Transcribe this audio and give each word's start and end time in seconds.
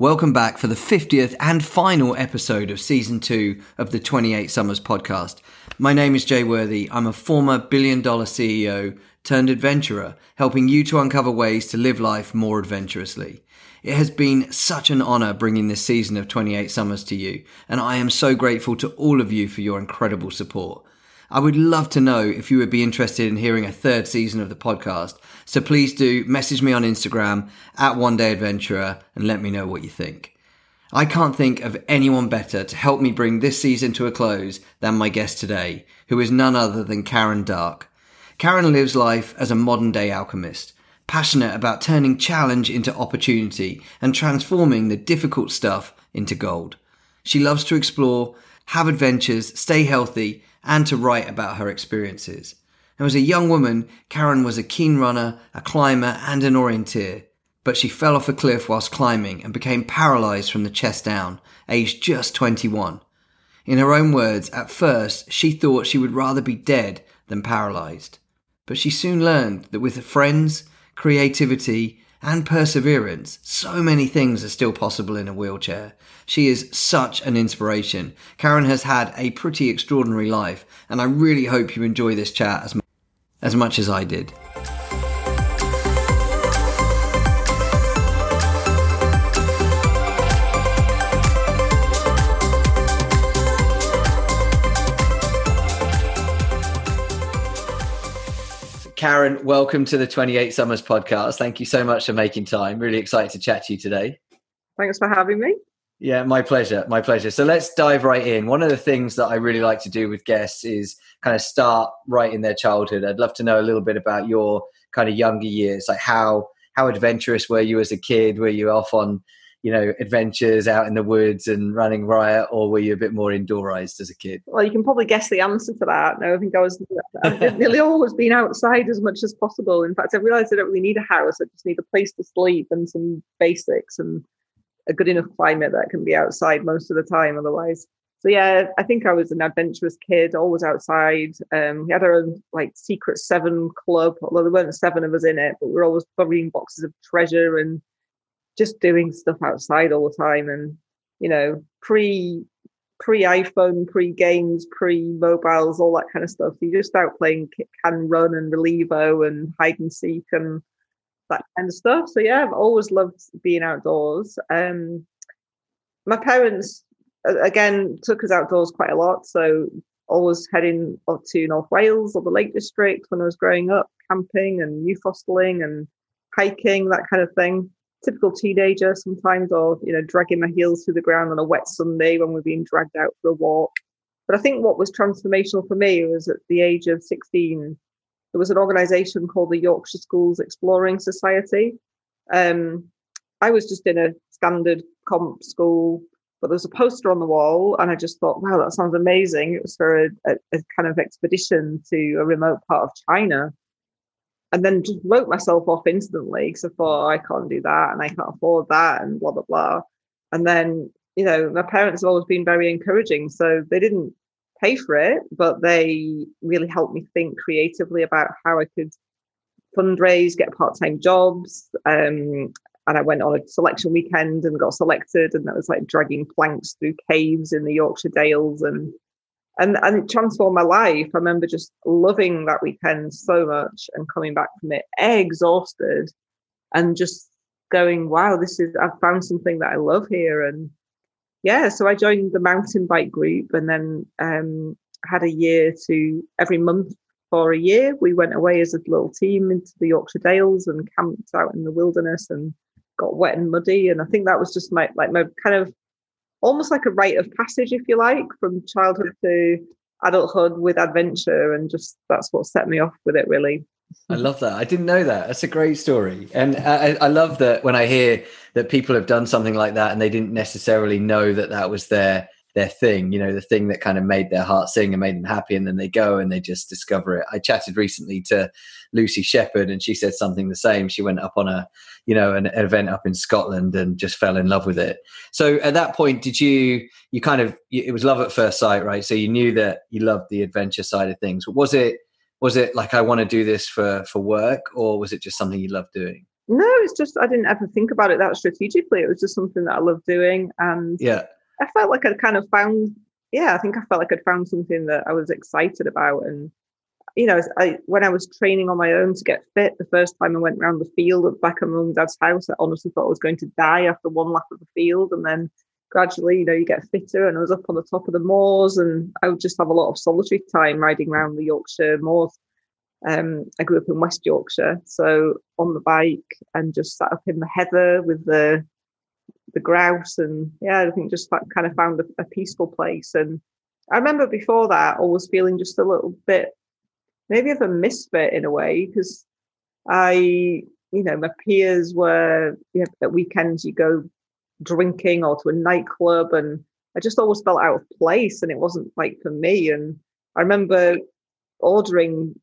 Welcome 0.00 0.32
back 0.32 0.58
for 0.58 0.68
the 0.68 0.76
50th 0.76 1.34
and 1.40 1.64
final 1.64 2.14
episode 2.14 2.70
of 2.70 2.78
season 2.78 3.18
two 3.18 3.60
of 3.78 3.90
the 3.90 3.98
28 3.98 4.48
Summers 4.48 4.78
podcast. 4.78 5.40
My 5.76 5.92
name 5.92 6.14
is 6.14 6.24
Jay 6.24 6.44
Worthy. 6.44 6.88
I'm 6.92 7.08
a 7.08 7.12
former 7.12 7.58
billion 7.58 8.00
dollar 8.00 8.24
CEO 8.24 8.96
turned 9.24 9.50
adventurer, 9.50 10.14
helping 10.36 10.68
you 10.68 10.84
to 10.84 11.00
uncover 11.00 11.32
ways 11.32 11.66
to 11.70 11.76
live 11.76 11.98
life 11.98 12.32
more 12.32 12.60
adventurously. 12.60 13.42
It 13.82 13.96
has 13.96 14.08
been 14.08 14.52
such 14.52 14.90
an 14.90 15.02
honor 15.02 15.32
bringing 15.32 15.66
this 15.66 15.84
season 15.84 16.16
of 16.16 16.28
28 16.28 16.70
Summers 16.70 17.02
to 17.02 17.16
you, 17.16 17.42
and 17.68 17.80
I 17.80 17.96
am 17.96 18.08
so 18.08 18.36
grateful 18.36 18.76
to 18.76 18.90
all 18.90 19.20
of 19.20 19.32
you 19.32 19.48
for 19.48 19.62
your 19.62 19.80
incredible 19.80 20.30
support. 20.30 20.84
I 21.30 21.40
would 21.40 21.56
love 21.56 21.90
to 21.90 22.00
know 22.00 22.20
if 22.20 22.50
you 22.50 22.58
would 22.58 22.70
be 22.70 22.82
interested 22.82 23.28
in 23.28 23.36
hearing 23.36 23.66
a 23.66 23.72
third 23.72 24.08
season 24.08 24.40
of 24.40 24.48
the 24.48 24.54
podcast. 24.54 25.18
So 25.48 25.62
please 25.62 25.94
do 25.94 26.26
message 26.26 26.60
me 26.60 26.74
on 26.74 26.82
Instagram 26.82 27.48
at 27.78 27.96
One 27.96 28.18
Day 28.18 28.32
Adventurer 28.32 28.98
and 29.14 29.26
let 29.26 29.40
me 29.40 29.50
know 29.50 29.66
what 29.66 29.82
you 29.82 29.88
think. 29.88 30.34
I 30.92 31.06
can't 31.06 31.34
think 31.34 31.62
of 31.62 31.82
anyone 31.88 32.28
better 32.28 32.64
to 32.64 32.76
help 32.76 33.00
me 33.00 33.12
bring 33.12 33.40
this 33.40 33.58
season 33.58 33.94
to 33.94 34.06
a 34.06 34.12
close 34.12 34.60
than 34.80 34.98
my 34.98 35.08
guest 35.08 35.38
today, 35.38 35.86
who 36.08 36.20
is 36.20 36.30
none 36.30 36.54
other 36.54 36.84
than 36.84 37.02
Karen 37.02 37.44
Darke. 37.44 37.88
Karen 38.36 38.70
lives 38.70 38.94
life 38.94 39.34
as 39.38 39.50
a 39.50 39.54
modern 39.54 39.90
day 39.90 40.10
alchemist, 40.10 40.74
passionate 41.06 41.54
about 41.54 41.80
turning 41.80 42.18
challenge 42.18 42.68
into 42.68 42.94
opportunity 42.94 43.80
and 44.02 44.14
transforming 44.14 44.88
the 44.88 44.98
difficult 44.98 45.50
stuff 45.50 45.94
into 46.12 46.34
gold. 46.34 46.76
She 47.24 47.40
loves 47.40 47.64
to 47.64 47.74
explore, 47.74 48.34
have 48.66 48.86
adventures, 48.86 49.58
stay 49.58 49.84
healthy, 49.84 50.44
and 50.62 50.86
to 50.88 50.98
write 50.98 51.26
about 51.26 51.56
her 51.56 51.70
experiences. 51.70 52.54
Now, 52.98 53.06
as 53.06 53.14
a 53.14 53.20
young 53.20 53.48
woman, 53.48 53.88
Karen 54.08 54.42
was 54.42 54.58
a 54.58 54.62
keen 54.62 54.98
runner, 54.98 55.38
a 55.54 55.60
climber, 55.60 56.18
and 56.26 56.42
an 56.42 56.54
orienteer, 56.54 57.24
but 57.62 57.76
she 57.76 57.88
fell 57.88 58.16
off 58.16 58.28
a 58.28 58.32
cliff 58.32 58.68
whilst 58.68 58.90
climbing 58.90 59.44
and 59.44 59.52
became 59.52 59.84
paralyzed 59.84 60.50
from 60.50 60.64
the 60.64 60.70
chest 60.70 61.04
down, 61.04 61.40
aged 61.68 62.02
just 62.02 62.34
21. 62.34 63.00
In 63.66 63.78
her 63.78 63.92
own 63.92 64.12
words, 64.12 64.50
at 64.50 64.70
first, 64.70 65.30
she 65.30 65.52
thought 65.52 65.86
she 65.86 65.98
would 65.98 66.12
rather 66.12 66.40
be 66.40 66.54
dead 66.54 67.04
than 67.28 67.42
paralyzed. 67.42 68.18
But 68.66 68.78
she 68.78 68.90
soon 68.90 69.24
learned 69.24 69.66
that 69.66 69.80
with 69.80 70.02
friends, 70.02 70.64
creativity, 70.94 72.00
and 72.20 72.44
perseverance, 72.44 73.38
so 73.42 73.82
many 73.82 74.06
things 74.06 74.42
are 74.42 74.48
still 74.48 74.72
possible 74.72 75.16
in 75.16 75.28
a 75.28 75.32
wheelchair. 75.32 75.94
She 76.26 76.48
is 76.48 76.68
such 76.72 77.22
an 77.22 77.36
inspiration. 77.36 78.14
Karen 78.38 78.64
has 78.64 78.82
had 78.82 79.12
a 79.16 79.30
pretty 79.30 79.68
extraordinary 79.68 80.30
life, 80.30 80.66
and 80.88 81.00
I 81.00 81.04
really 81.04 81.44
hope 81.44 81.76
you 81.76 81.84
enjoy 81.84 82.14
this 82.16 82.32
chat 82.32 82.64
as, 82.64 82.74
as 83.42 83.54
much 83.54 83.78
as 83.78 83.88
I 83.88 84.04
did. 84.04 84.32
Karen, 98.98 99.44
welcome 99.44 99.84
to 99.84 99.96
the 99.96 100.08
28 100.08 100.52
Summers 100.52 100.82
podcast. 100.82 101.38
Thank 101.38 101.60
you 101.60 101.66
so 101.66 101.84
much 101.84 102.06
for 102.06 102.12
making 102.12 102.46
time. 102.46 102.80
Really 102.80 102.98
excited 102.98 103.30
to 103.30 103.38
chat 103.38 103.64
to 103.66 103.74
you 103.74 103.78
today. 103.78 104.18
Thanks 104.76 104.98
for 104.98 105.08
having 105.08 105.38
me. 105.38 105.54
Yeah, 106.00 106.22
my 106.22 106.42
pleasure. 106.42 106.84
My 106.88 107.00
pleasure. 107.00 107.30
So 107.30 107.44
let's 107.44 107.74
dive 107.74 108.04
right 108.04 108.24
in. 108.24 108.46
One 108.46 108.62
of 108.62 108.70
the 108.70 108.76
things 108.76 109.16
that 109.16 109.26
I 109.26 109.34
really 109.34 109.60
like 109.60 109.82
to 109.82 109.90
do 109.90 110.08
with 110.08 110.24
guests 110.24 110.64
is 110.64 110.96
kind 111.22 111.34
of 111.34 111.42
start 111.42 111.90
right 112.06 112.32
in 112.32 112.42
their 112.42 112.54
childhood. 112.54 113.04
I'd 113.04 113.18
love 113.18 113.34
to 113.34 113.42
know 113.42 113.60
a 113.60 113.62
little 113.62 113.80
bit 113.80 113.96
about 113.96 114.28
your 114.28 114.62
kind 114.94 115.08
of 115.08 115.16
younger 115.16 115.46
years, 115.46 115.86
like 115.88 115.98
how 115.98 116.48
how 116.74 116.86
adventurous 116.86 117.48
were 117.48 117.60
you 117.60 117.80
as 117.80 117.90
a 117.90 117.96
kid? 117.96 118.38
Were 118.38 118.48
you 118.48 118.70
off 118.70 118.94
on 118.94 119.22
you 119.62 119.72
know, 119.72 119.92
adventures 119.98 120.68
out 120.68 120.86
in 120.86 120.94
the 120.94 121.02
woods 121.02 121.48
and 121.48 121.74
running 121.74 122.06
riot, 122.06 122.46
or 122.52 122.70
were 122.70 122.78
you 122.78 122.92
a 122.92 122.96
bit 122.96 123.12
more 123.12 123.30
indoorized 123.30 124.00
as 124.00 124.08
a 124.08 124.16
kid? 124.16 124.40
Well, 124.46 124.64
you 124.64 124.70
can 124.70 124.84
probably 124.84 125.04
guess 125.04 125.30
the 125.30 125.40
answer 125.40 125.72
to 125.72 125.84
that. 125.84 126.20
No, 126.20 126.32
I 126.32 126.38
think 126.38 126.54
I 126.54 126.60
was 126.60 126.80
I've 127.24 127.40
nearly 127.58 127.80
always 127.80 128.14
been 128.14 128.32
outside 128.32 128.88
as 128.88 129.00
much 129.00 129.22
as 129.24 129.34
possible. 129.34 129.82
In 129.82 129.94
fact, 129.94 130.14
I 130.14 130.18
realized 130.18 130.52
I 130.52 130.56
don't 130.56 130.68
really 130.68 130.80
need 130.80 130.96
a 130.96 131.02
house. 131.12 131.38
I 131.40 131.46
just 131.52 131.66
need 131.66 131.78
a 131.78 131.90
place 131.90 132.12
to 132.12 132.24
sleep 132.24 132.68
and 132.70 132.88
some 132.88 133.22
basics 133.40 133.98
and 133.98 134.24
a 134.88 134.92
good 134.92 135.08
enough 135.08 135.26
climate 135.36 135.72
that 135.72 135.90
can 135.90 136.04
be 136.04 136.14
outside 136.14 136.64
most 136.64 136.90
of 136.90 136.96
the 136.96 137.02
time. 137.02 137.38
Otherwise, 137.38 137.86
so 138.20 138.28
yeah, 138.28 138.68
I 138.78 138.82
think 138.82 139.06
I 139.06 139.12
was 139.12 139.30
an 139.30 139.42
adventurous 139.42 139.96
kid, 140.04 140.34
always 140.34 140.62
outside. 140.62 141.34
Um, 141.52 141.86
we 141.86 141.92
had 141.92 142.02
our 142.02 142.14
own 142.14 142.42
like 142.52 142.72
secret 142.74 143.18
seven 143.18 143.70
club, 143.84 144.16
although 144.22 144.42
there 144.42 144.52
weren't 144.52 144.74
seven 144.74 145.04
of 145.04 145.14
us 145.14 145.24
in 145.24 145.38
it, 145.38 145.56
but 145.60 145.68
we 145.68 145.74
were 145.74 145.84
always 145.84 146.04
burying 146.16 146.50
boxes 146.50 146.84
of 146.84 146.92
treasure 147.04 147.58
and 147.58 147.80
just 148.58 148.80
doing 148.80 149.12
stuff 149.12 149.36
outside 149.42 149.92
all 149.92 150.08
the 150.08 150.22
time 150.22 150.48
and 150.48 150.76
you 151.20 151.28
know 151.28 151.64
pre 151.80 152.44
pre 152.98 153.22
iphone 153.22 153.86
pre 153.86 154.12
games 154.12 154.66
pre 154.76 155.04
mobiles 155.12 155.80
all 155.80 155.94
that 155.96 156.06
kind 156.12 156.24
of 156.24 156.30
stuff 156.30 156.52
so 156.54 156.58
you're 156.66 156.82
just 156.82 156.94
out 156.96 157.16
playing 157.16 157.48
can 157.84 158.08
run 158.08 158.34
and 158.34 158.52
Relevo 158.52 159.26
and 159.26 159.54
hide 159.58 159.78
and 159.78 159.92
seek 159.92 160.24
and 160.32 160.60
that 161.30 161.44
kind 161.56 161.68
of 161.68 161.74
stuff. 161.74 162.08
So 162.08 162.20
yeah 162.20 162.42
i've 162.42 162.52
always 162.52 162.90
loved 162.90 163.20
being 163.42 163.62
outdoors. 163.62 164.38
Um 164.50 165.06
my 166.06 166.16
parents 166.16 166.84
again 167.24 167.98
took 168.02 168.24
us 168.24 168.30
outdoors 168.30 168.70
quite 168.70 168.90
a 168.90 168.96
lot. 168.96 169.26
So 169.26 169.68
always 170.08 170.48
heading 170.52 170.98
up 171.06 171.20
to 171.32 171.46
north 171.46 171.70
wales 171.70 172.16
or 172.16 172.22
the 172.22 172.30
lake 172.30 172.54
district 172.54 173.04
when 173.10 173.20
i 173.20 173.24
was 173.24 173.36
growing 173.36 173.70
up 173.70 173.90
camping 174.10 174.62
and 174.62 174.86
youth 174.86 175.00
hosteling 175.04 175.62
and 175.62 175.86
hiking 176.36 176.88
that 176.88 177.04
kind 177.10 177.22
of 177.22 177.32
thing. 177.34 177.70
Typical 178.04 178.30
teenager 178.30 178.94
sometimes, 178.94 179.50
or 179.50 179.78
you 179.82 179.92
know, 179.92 180.02
dragging 180.02 180.40
my 180.40 180.48
heels 180.54 180.84
through 180.84 180.94
the 180.94 181.02
ground 181.02 181.30
on 181.32 181.38
a 181.38 181.44
wet 181.44 181.66
Sunday 181.66 182.18
when 182.18 182.32
we're 182.32 182.42
being 182.42 182.64
dragged 182.64 182.96
out 182.96 183.14
for 183.20 183.30
a 183.30 183.34
walk. 183.34 183.72
But 184.28 184.38
I 184.38 184.40
think 184.40 184.62
what 184.62 184.78
was 184.78 184.92
transformational 184.92 185.66
for 185.66 185.74
me 185.74 186.04
was 186.04 186.28
at 186.28 186.36
the 186.48 186.60
age 186.60 186.86
of 186.86 187.02
16, 187.02 187.76
there 188.32 188.38
was 188.38 188.50
an 188.50 188.58
organisation 188.58 189.26
called 189.26 189.50
the 189.50 189.58
Yorkshire 189.58 189.98
Schools 189.98 190.40
Exploring 190.40 190.98
Society. 190.98 191.78
Um, 192.32 192.84
I 193.40 193.50
was 193.50 193.68
just 193.68 193.86
in 193.86 193.98
a 193.98 194.14
standard 194.30 194.82
comp 195.08 195.42
school, 195.42 196.02
but 196.40 196.48
there 196.48 196.54
was 196.54 196.64
a 196.64 196.70
poster 196.70 197.10
on 197.10 197.20
the 197.20 197.26
wall, 197.26 197.76
and 197.78 197.90
I 197.90 197.94
just 197.94 198.20
thought, 198.20 198.42
wow, 198.42 198.58
that 198.58 198.72
sounds 198.72 198.94
amazing. 198.94 199.54
It 199.54 199.62
was 199.62 199.76
for 199.76 200.04
a, 200.04 200.08
a, 200.26 200.32
a 200.52 200.58
kind 200.76 200.88
of 200.88 200.98
expedition 200.98 201.82
to 201.90 202.16
a 202.18 202.24
remote 202.24 202.60
part 202.68 202.84
of 202.84 202.90
China 203.08 203.52
and 204.52 204.64
then 204.64 204.82
just 204.82 204.98
wrote 205.04 205.28
myself 205.28 205.68
off 205.68 205.86
instantly 205.86 206.48
because 206.48 206.64
I 206.64 206.68
thought 206.68 207.04
oh, 207.04 207.08
I 207.08 207.18
can't 207.18 207.50
do 207.50 207.60
that 207.62 207.92
and 207.92 208.02
I 208.02 208.08
can't 208.08 208.34
afford 208.34 208.66
that 208.70 209.02
and 209.02 209.20
blah 209.20 209.32
blah 209.32 209.42
blah. 209.48 209.80
And 210.32 210.46
then 210.46 210.90
you 211.16 211.24
know 211.24 211.50
my 211.50 211.62
parents 211.62 212.02
have 212.02 212.08
always 212.08 212.24
been 212.24 212.44
very 212.44 212.70
encouraging, 212.70 213.28
so 213.28 213.64
they 213.70 213.80
didn't 213.80 214.14
pay 214.60 214.76
for 214.76 214.96
it, 214.96 215.22
but 215.32 215.62
they 215.62 216.26
really 216.42 216.68
helped 216.68 216.94
me 216.94 217.06
think 217.14 217.38
creatively 217.38 218.02
about 218.02 218.30
how 218.44 218.58
I 218.58 218.64
could 218.66 218.92
fundraise, 219.76 220.36
get 220.36 220.56
part-time 220.56 221.00
jobs. 221.00 221.68
Um, 221.86 222.52
and 222.86 222.96
I 222.96 223.02
went 223.02 223.22
on 223.22 223.38
a 223.38 223.46
selection 223.46 223.92
weekend 223.92 224.44
and 224.44 224.58
got 224.58 224.74
selected, 224.74 225.34
and 225.34 225.46
that 225.46 225.56
was 225.56 225.68
like 225.68 225.86
dragging 225.86 226.26
planks 226.26 226.74
through 226.78 226.94
caves 227.10 227.52
in 227.52 227.64
the 227.64 227.74
Yorkshire 227.74 228.08
Dales 228.08 228.62
and 228.62 228.92
and 229.58 229.76
and 229.82 229.98
it 229.98 230.08
transformed 230.08 230.54
my 230.54 230.62
life. 230.62 231.08
I 231.14 231.18
remember 231.18 231.46
just 231.46 231.72
loving 231.84 232.46
that 232.46 232.62
weekend 232.62 233.12
so 233.12 233.44
much 233.44 233.90
and 233.94 234.08
coming 234.12 234.32
back 234.32 234.48
from 234.60 234.72
it 234.72 234.84
exhausted 234.98 236.10
and 236.74 236.96
just 236.96 237.28
going, 237.70 238.08
wow, 238.08 238.36
this 238.36 238.58
is 238.58 238.74
I've 238.80 238.98
found 239.00 239.24
something 239.24 239.58
that 239.58 239.72
I 239.72 239.76
love 239.76 240.06
here. 240.08 240.46
And 240.46 240.70
yeah, 241.42 241.68
so 241.68 241.86
I 241.86 241.94
joined 241.94 242.32
the 242.32 242.40
mountain 242.40 242.86
bike 242.86 243.10
group 243.10 243.52
and 243.52 243.68
then 243.68 244.06
um, 244.18 244.76
had 245.06 245.22
a 245.22 245.30
year 245.30 245.74
to 245.86 246.24
every 246.40 246.58
month 246.58 246.94
for 247.30 247.52
a 247.52 247.58
year. 247.58 247.96
We 248.00 248.12
went 248.12 248.34
away 248.34 248.60
as 248.60 248.74
a 248.74 248.80
little 248.86 249.10
team 249.10 249.50
into 249.50 249.72
the 249.78 249.88
Yorkshire 249.88 250.18
Dales 250.18 250.66
and 250.66 250.88
camped 250.96 251.30
out 251.34 251.54
in 251.54 251.64
the 251.64 251.70
wilderness 251.70 252.28
and 252.30 252.52
got 252.98 253.16
wet 253.16 253.36
and 253.36 253.50
muddy. 253.50 253.88
And 253.88 254.02
I 254.02 254.04
think 254.06 254.26
that 254.26 254.38
was 254.38 254.52
just 254.52 254.72
my 254.72 254.88
like 254.96 255.12
my 255.12 255.24
kind 255.42 255.56
of 255.56 255.72
almost 256.40 256.70
like 256.70 256.86
a 256.86 256.90
rite 256.90 257.18
of 257.18 257.32
passage, 257.32 257.72
if 257.72 257.82
you 257.88 257.96
like, 257.96 258.26
from 258.40 258.64
childhood 258.66 259.12
to 259.24 259.58
adulthood 260.04 260.58
with 260.58 260.78
adventure. 260.78 261.52
And 261.52 261.70
just 261.70 261.96
that's 262.08 262.32
what 262.32 262.46
set 262.46 262.68
me 262.68 262.80
off 262.80 262.94
with 263.04 263.16
it, 263.16 263.28
really. 263.28 263.64
I 264.10 264.14
love 264.14 264.40
that. 264.40 264.54
I 264.54 264.64
didn't 264.64 264.86
know 264.86 265.04
that. 265.04 265.26
That's 265.26 265.42
a 265.42 265.48
great 265.48 265.76
story. 265.76 266.28
And 266.32 266.56
I, 266.56 266.96
I, 267.00 267.08
love 267.08 267.38
that 267.38 267.62
when 267.62 267.76
I 267.76 267.86
hear 267.86 268.24
that 268.54 268.70
people 268.70 268.94
have 268.94 269.06
done 269.06 269.26
something 269.26 269.54
like 269.54 269.74
that 269.74 269.92
and 269.92 270.00
they 270.00 270.08
didn't 270.08 270.32
necessarily 270.32 270.98
know 270.98 271.34
that 271.34 271.50
that 271.50 271.68
was 271.70 271.88
their 271.88 272.28
their 272.54 272.68
thing, 272.68 273.12
you 273.12 273.18
know, 273.18 273.32
the 273.32 273.40
thing 273.40 273.68
that 273.68 273.80
kind 273.80 273.98
of 273.98 274.04
made 274.04 274.30
their 274.30 274.42
heart 274.42 274.68
sing 274.68 274.92
and 274.92 275.00
made 275.00 275.14
them 275.14 275.24
happy. 275.24 275.54
And 275.54 275.66
then 275.66 275.76
they 275.76 275.88
go 275.88 276.18
and 276.18 276.32
they 276.32 276.40
just 276.40 276.68
discover 276.68 277.18
it. 277.18 277.26
I 277.30 277.38
chatted 277.38 277.76
recently 277.76 278.20
to 278.22 278.50
Lucy 278.92 279.22
Shepherd 279.22 279.70
and 279.70 279.82
she 279.82 279.94
said 279.94 280.14
something 280.14 280.48
the 280.48 280.56
same. 280.56 280.88
She 280.88 281.02
went 281.02 281.20
up 281.20 281.34
on 281.36 281.46
a, 281.46 281.68
you 282.06 282.14
know, 282.14 282.34
an, 282.34 282.46
event 282.46 282.88
up 282.88 283.02
in 283.04 283.14
Scotland 283.14 283.76
and 283.76 283.98
just 283.98 284.16
fell 284.16 284.36
in 284.36 284.48
love 284.48 284.66
with 284.66 284.78
it. 284.78 284.98
So 285.30 285.56
at 285.56 285.74
that 285.74 285.94
point, 285.94 286.22
did 286.22 286.40
you, 286.40 286.88
you 287.12 287.20
kind 287.20 287.40
of, 287.40 287.56
it 287.70 287.92
was 287.92 288.02
love 288.02 288.20
at 288.20 288.32
first 288.32 288.58
sight, 288.58 288.84
right? 288.84 289.04
So 289.04 289.14
you 289.14 289.28
knew 289.28 289.52
that 289.52 289.82
you 289.90 290.00
loved 290.00 290.24
the 290.30 290.42
adventure 290.42 290.82
side 290.82 291.10
of 291.10 291.18
things. 291.20 291.46
Was 291.46 291.74
it, 291.74 291.98
was 292.40 292.56
it 292.56 292.74
like, 292.74 292.94
I 292.94 293.00
want 293.00 293.18
to 293.18 293.24
do 293.24 293.44
this 293.44 293.68
for, 293.68 294.04
for 294.04 294.20
work 294.20 294.62
or 294.74 294.98
was 294.98 295.12
it 295.12 295.22
just 295.22 295.38
something 295.38 295.58
you 295.58 295.68
loved 295.68 295.92
doing? 295.92 296.26
No, 296.48 296.66
it's 296.78 296.96
just 296.96 297.18
I 297.20 297.26
didn't 297.26 297.46
ever 297.46 297.66
think 297.66 297.90
about 297.90 298.10
it 298.10 298.18
that 298.18 298.36
strategically. 298.36 299.00
It 299.00 299.08
was 299.08 299.20
just 299.20 299.34
something 299.34 299.64
that 299.64 299.74
I 299.74 299.80
loved 299.80 300.06
doing, 300.06 300.50
and 300.58 300.98
yeah, 300.98 301.24
I 301.60 301.66
felt 301.72 301.90
like 301.90 302.06
I'd 302.06 302.18
kind 302.18 302.38
of 302.38 302.48
found. 302.48 302.96
Yeah, 303.32 303.54
I 303.54 303.58
think 303.58 303.76
I 303.76 303.82
felt 303.82 304.00
like 304.00 304.12
I'd 304.12 304.24
found 304.24 304.48
something 304.48 304.86
that 304.86 305.04
I 305.06 305.12
was 305.12 305.28
excited 305.28 305.86
about, 305.86 306.24
and 306.24 306.50
you 307.16 307.26
know, 307.26 307.42
I 307.58 307.76
when 307.84 308.02
I 308.02 308.08
was 308.08 308.26
training 308.38 308.70
on 308.70 308.78
my 308.78 308.92
own 308.92 309.12
to 309.12 309.24
get 309.24 309.44
fit, 309.54 309.76
the 309.78 309.84
first 309.84 310.14
time 310.22 310.36
I 310.36 310.38
went 310.38 310.58
around 310.58 310.78
the 310.78 310.90
field 310.96 311.26
at 311.26 311.40
back 311.42 311.60
of 311.60 311.68
mum 311.68 311.80
and 311.80 311.94
dad's 311.94 312.16
house, 312.18 312.48
I 312.48 312.54
honestly 312.58 312.90
thought 312.94 313.04
I 313.04 313.10
was 313.10 313.18
going 313.18 313.36
to 313.38 313.52
die 313.58 313.84
after 313.84 314.08
one 314.08 314.32
lap 314.32 314.44
of 314.50 314.58
the 314.58 314.66
field, 314.74 315.12
and 315.12 315.26
then 315.26 315.50
gradually, 315.90 316.40
you 316.40 316.44
know, 316.44 316.52
you 316.52 316.64
get 316.64 316.88
fitter. 316.90 317.28
And 317.28 317.36
I 317.36 317.40
was 317.40 317.50
up 317.50 317.64
on 317.68 317.74
the 317.74 317.82
top 317.82 318.06
of 318.08 318.12
the 318.12 318.18
moors, 318.18 318.78
and 318.78 319.12
I 319.22 319.28
would 319.28 319.40
just 319.40 319.58
have 319.58 319.68
a 319.68 319.72
lot 319.72 319.90
of 319.90 319.98
solitary 319.98 320.42
time 320.52 320.78
riding 320.78 321.10
around 321.10 321.36
the 321.36 321.44
Yorkshire 321.44 321.98
moors. 321.98 322.38
Um, 323.06 323.44
I 323.60 323.64
grew 323.64 323.78
up 323.78 323.88
in 323.88 324.00
West 324.00 324.26
Yorkshire, 324.26 324.80
so 324.84 325.34
on 325.58 325.74
the 325.74 325.80
bike 325.80 326.36
and 326.54 326.74
just 326.74 326.96
sat 326.96 327.12
up 327.12 327.22
in 327.26 327.38
the 327.38 327.48
heather 327.52 328.02
with 328.02 328.24
the 328.24 328.64
the 329.54 329.60
grouse, 329.60 330.18
and 330.18 330.52
yeah, 330.60 330.80
I 330.80 330.90
think 330.90 331.10
just 331.10 331.30
kind 331.30 331.66
of 331.66 331.74
found 331.74 332.00
a, 332.00 332.04
a 332.22 332.24
peaceful 332.24 332.66
place. 332.66 333.14
And 333.14 333.40
I 333.90 333.96
remember 333.96 334.26
before 334.26 334.68
that, 334.68 334.98
always 334.98 335.28
feeling 335.28 335.58
just 335.58 335.78
a 335.78 335.84
little 335.84 336.14
bit, 336.26 336.50
maybe 337.30 337.50
of 337.50 337.62
a 337.62 337.68
misfit 337.68 338.34
in 338.34 338.44
a 338.44 338.50
way, 338.50 338.86
because 338.86 339.24
I, 339.88 340.12
you 340.12 341.02
know, 341.02 341.16
my 341.16 341.30
peers 341.46 341.94
were 341.94 342.58
you 342.74 342.80
know, 342.80 342.86
at 343.00 343.12
weekends 343.12 343.64
you 343.64 343.72
go 343.72 344.04
drinking 344.62 345.24
or 345.24 345.40
to 345.42 345.48
a 345.50 345.52
nightclub, 345.52 346.32
and 346.32 346.62
I 346.96 347.00
just 347.00 347.18
always 347.18 347.42
felt 347.42 347.60
out 347.60 347.76
of 347.76 347.98
place, 347.98 348.42
and 348.42 348.50
it 348.50 348.58
wasn't 348.58 348.92
like 348.96 349.18
for 349.22 349.30
me. 349.30 349.70
And 349.70 349.96
I 350.36 350.40
remember 350.40 350.98
ordering 351.60 352.34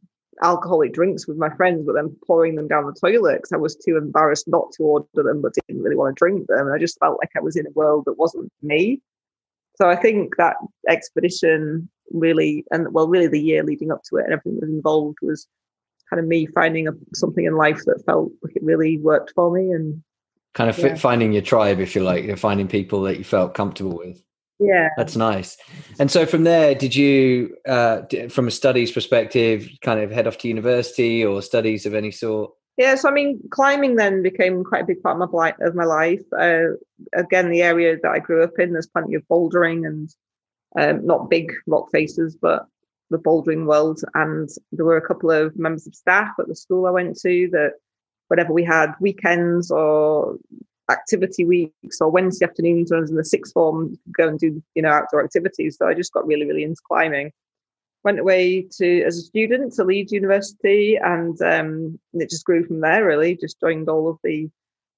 alcoholic 0.44 0.94
drinks 0.94 1.28
with 1.28 1.38
my 1.38 1.50
friends, 1.56 1.84
but 1.86 1.94
then 1.94 2.16
pouring 2.26 2.56
them 2.56 2.68
down 2.68 2.86
the 2.86 2.94
toilet 2.94 3.38
because 3.38 3.54
I 3.54 3.58
was 3.58 3.76
too 3.76 3.98
embarrassed 3.98 4.48
not 4.48 4.72
to 4.74 4.84
order 4.84 5.08
them, 5.16 5.42
but 5.42 5.54
didn't 5.68 5.82
really 5.82 5.96
want 5.96 6.16
to 6.16 6.20
drink 6.20 6.48
them. 6.48 6.68
And 6.68 6.76
I 6.76 6.78
just 6.78 7.00
felt 7.00 7.18
like 7.22 7.32
I 7.36 7.42
was 7.42 7.56
in 7.56 7.68
a 7.68 7.72
world 7.72 8.04
that 8.06 8.18
wasn't 8.18 8.52
me. 8.62 9.02
So 9.78 9.90
I 9.90 9.96
think 9.96 10.36
that 10.38 10.56
expedition 10.90 11.90
really, 12.12 12.66
and 12.72 12.94
well, 12.94 13.08
really 13.08 13.28
the 13.28 13.40
year 13.40 13.64
leading 13.64 13.92
up 13.92 14.04
to 14.10 14.18
it 14.18 14.26
and 14.26 14.34
everything 14.34 14.56
that 14.56 14.68
was 14.68 14.76
involved 14.76 15.18
was 15.22 15.48
kind 16.10 16.20
of 16.20 16.28
me 16.28 16.46
finding 16.48 16.88
a, 16.88 16.92
something 17.14 17.46
in 17.46 17.56
life 17.56 17.84
that 17.86 18.04
felt 18.06 18.32
like 18.44 18.56
it 18.56 18.64
really 18.64 18.98
worked 19.00 19.34
for 19.36 19.52
me 19.52 19.72
and 19.72 20.02
kind 20.56 20.70
of 20.70 20.78
yeah. 20.80 20.96
finding 20.96 21.34
your 21.34 21.44
tribe, 21.44 21.80
if 21.80 21.96
you 21.96 22.04
like, 22.04 22.24
you're 22.24 22.38
finding 22.38 22.68
people 22.68 23.04
that 23.04 23.18
you 23.18 23.24
felt 23.24 23.54
comfortable 23.54 23.98
with. 23.98 24.24
Yeah. 24.60 24.90
That's 24.98 25.18
nice. 25.18 25.58
And 26.00 26.10
so 26.10 26.26
from 26.26 26.46
there 26.46 26.74
did 26.76 26.96
you 26.96 27.58
uh 27.68 28.04
from 28.30 28.48
a 28.48 28.52
studies 28.52 28.92
perspective 28.92 29.68
kind 29.82 30.00
of 30.00 30.12
head 30.12 30.28
off 30.28 30.38
to 30.40 30.48
university 30.48 31.26
or 31.26 31.42
studies 31.42 31.86
of 31.86 31.94
any 31.94 32.12
sort? 32.12 32.52
Yeah 32.78 32.96
so 32.96 33.10
i 33.10 33.12
mean 33.12 33.42
climbing 33.52 33.96
then 33.96 34.24
became 34.24 34.64
quite 34.64 34.84
a 34.84 34.86
big 34.86 35.04
part 35.04 35.22
of 35.22 35.32
my, 35.34 35.54
of 35.60 35.76
my 35.76 35.84
life. 35.84 36.24
Uh, 36.38 36.78
again 37.14 37.50
the 37.50 37.62
area 37.62 37.98
that 38.02 38.12
i 38.12 38.20
grew 38.20 38.44
up 38.44 38.58
in 38.58 38.72
there's 38.72 38.88
plenty 38.88 39.16
of 39.16 39.24
bouldering 39.30 39.86
and 39.86 40.10
um, 40.80 41.06
not 41.06 41.30
big 41.30 41.52
rock 41.68 41.92
faces 41.92 42.38
but 42.42 42.66
the 43.12 43.20
bouldering 43.20 43.66
world. 43.66 44.02
And 44.16 44.50
there 44.72 44.86
were 44.86 44.98
a 44.98 45.08
couple 45.08 45.30
of 45.32 45.56
members 45.60 45.86
of 45.86 45.96
staff 45.96 46.34
at 46.40 46.48
the 46.48 46.56
school 46.56 46.86
i 46.86 46.92
went 46.92 47.20
to 47.20 47.50
that 47.52 47.74
whenever 48.28 48.54
we 48.54 48.64
had 48.64 48.94
weekends 49.00 49.72
or 49.72 50.38
activity 50.90 51.46
weeks 51.46 52.00
or 52.00 52.10
Wednesday 52.10 52.46
afternoons 52.46 52.92
when 52.92 53.00
I 53.00 53.02
was 53.02 53.10
in 53.10 53.18
the 53.18 53.26
sixth 53.26 53.54
form, 53.54 53.98
go 54.12 54.28
and 54.28 54.40
do, 54.40 54.62
you 54.76 54.82
know, 54.82 54.92
outdoor 54.92 55.24
activities. 55.24 55.78
So 55.78 55.88
I 55.88 55.94
just 55.94 56.14
got 56.14 56.28
really, 56.28 56.46
really 56.46 56.64
into 56.64 56.82
climbing. 56.88 57.32
Went 58.04 58.20
away 58.20 58.68
to 58.78 59.04
as 59.04 59.18
a 59.18 59.22
student 59.22 59.74
to 59.74 59.84
Leeds 59.84 60.12
University 60.12 60.96
and 60.98 61.42
um, 61.42 62.00
it 62.14 62.30
just 62.30 62.46
grew 62.46 62.64
from 62.64 62.82
there 62.82 63.06
really. 63.06 63.36
Just 63.36 63.60
joined 63.60 63.90
all 63.90 64.10
of 64.10 64.20
the 64.24 64.50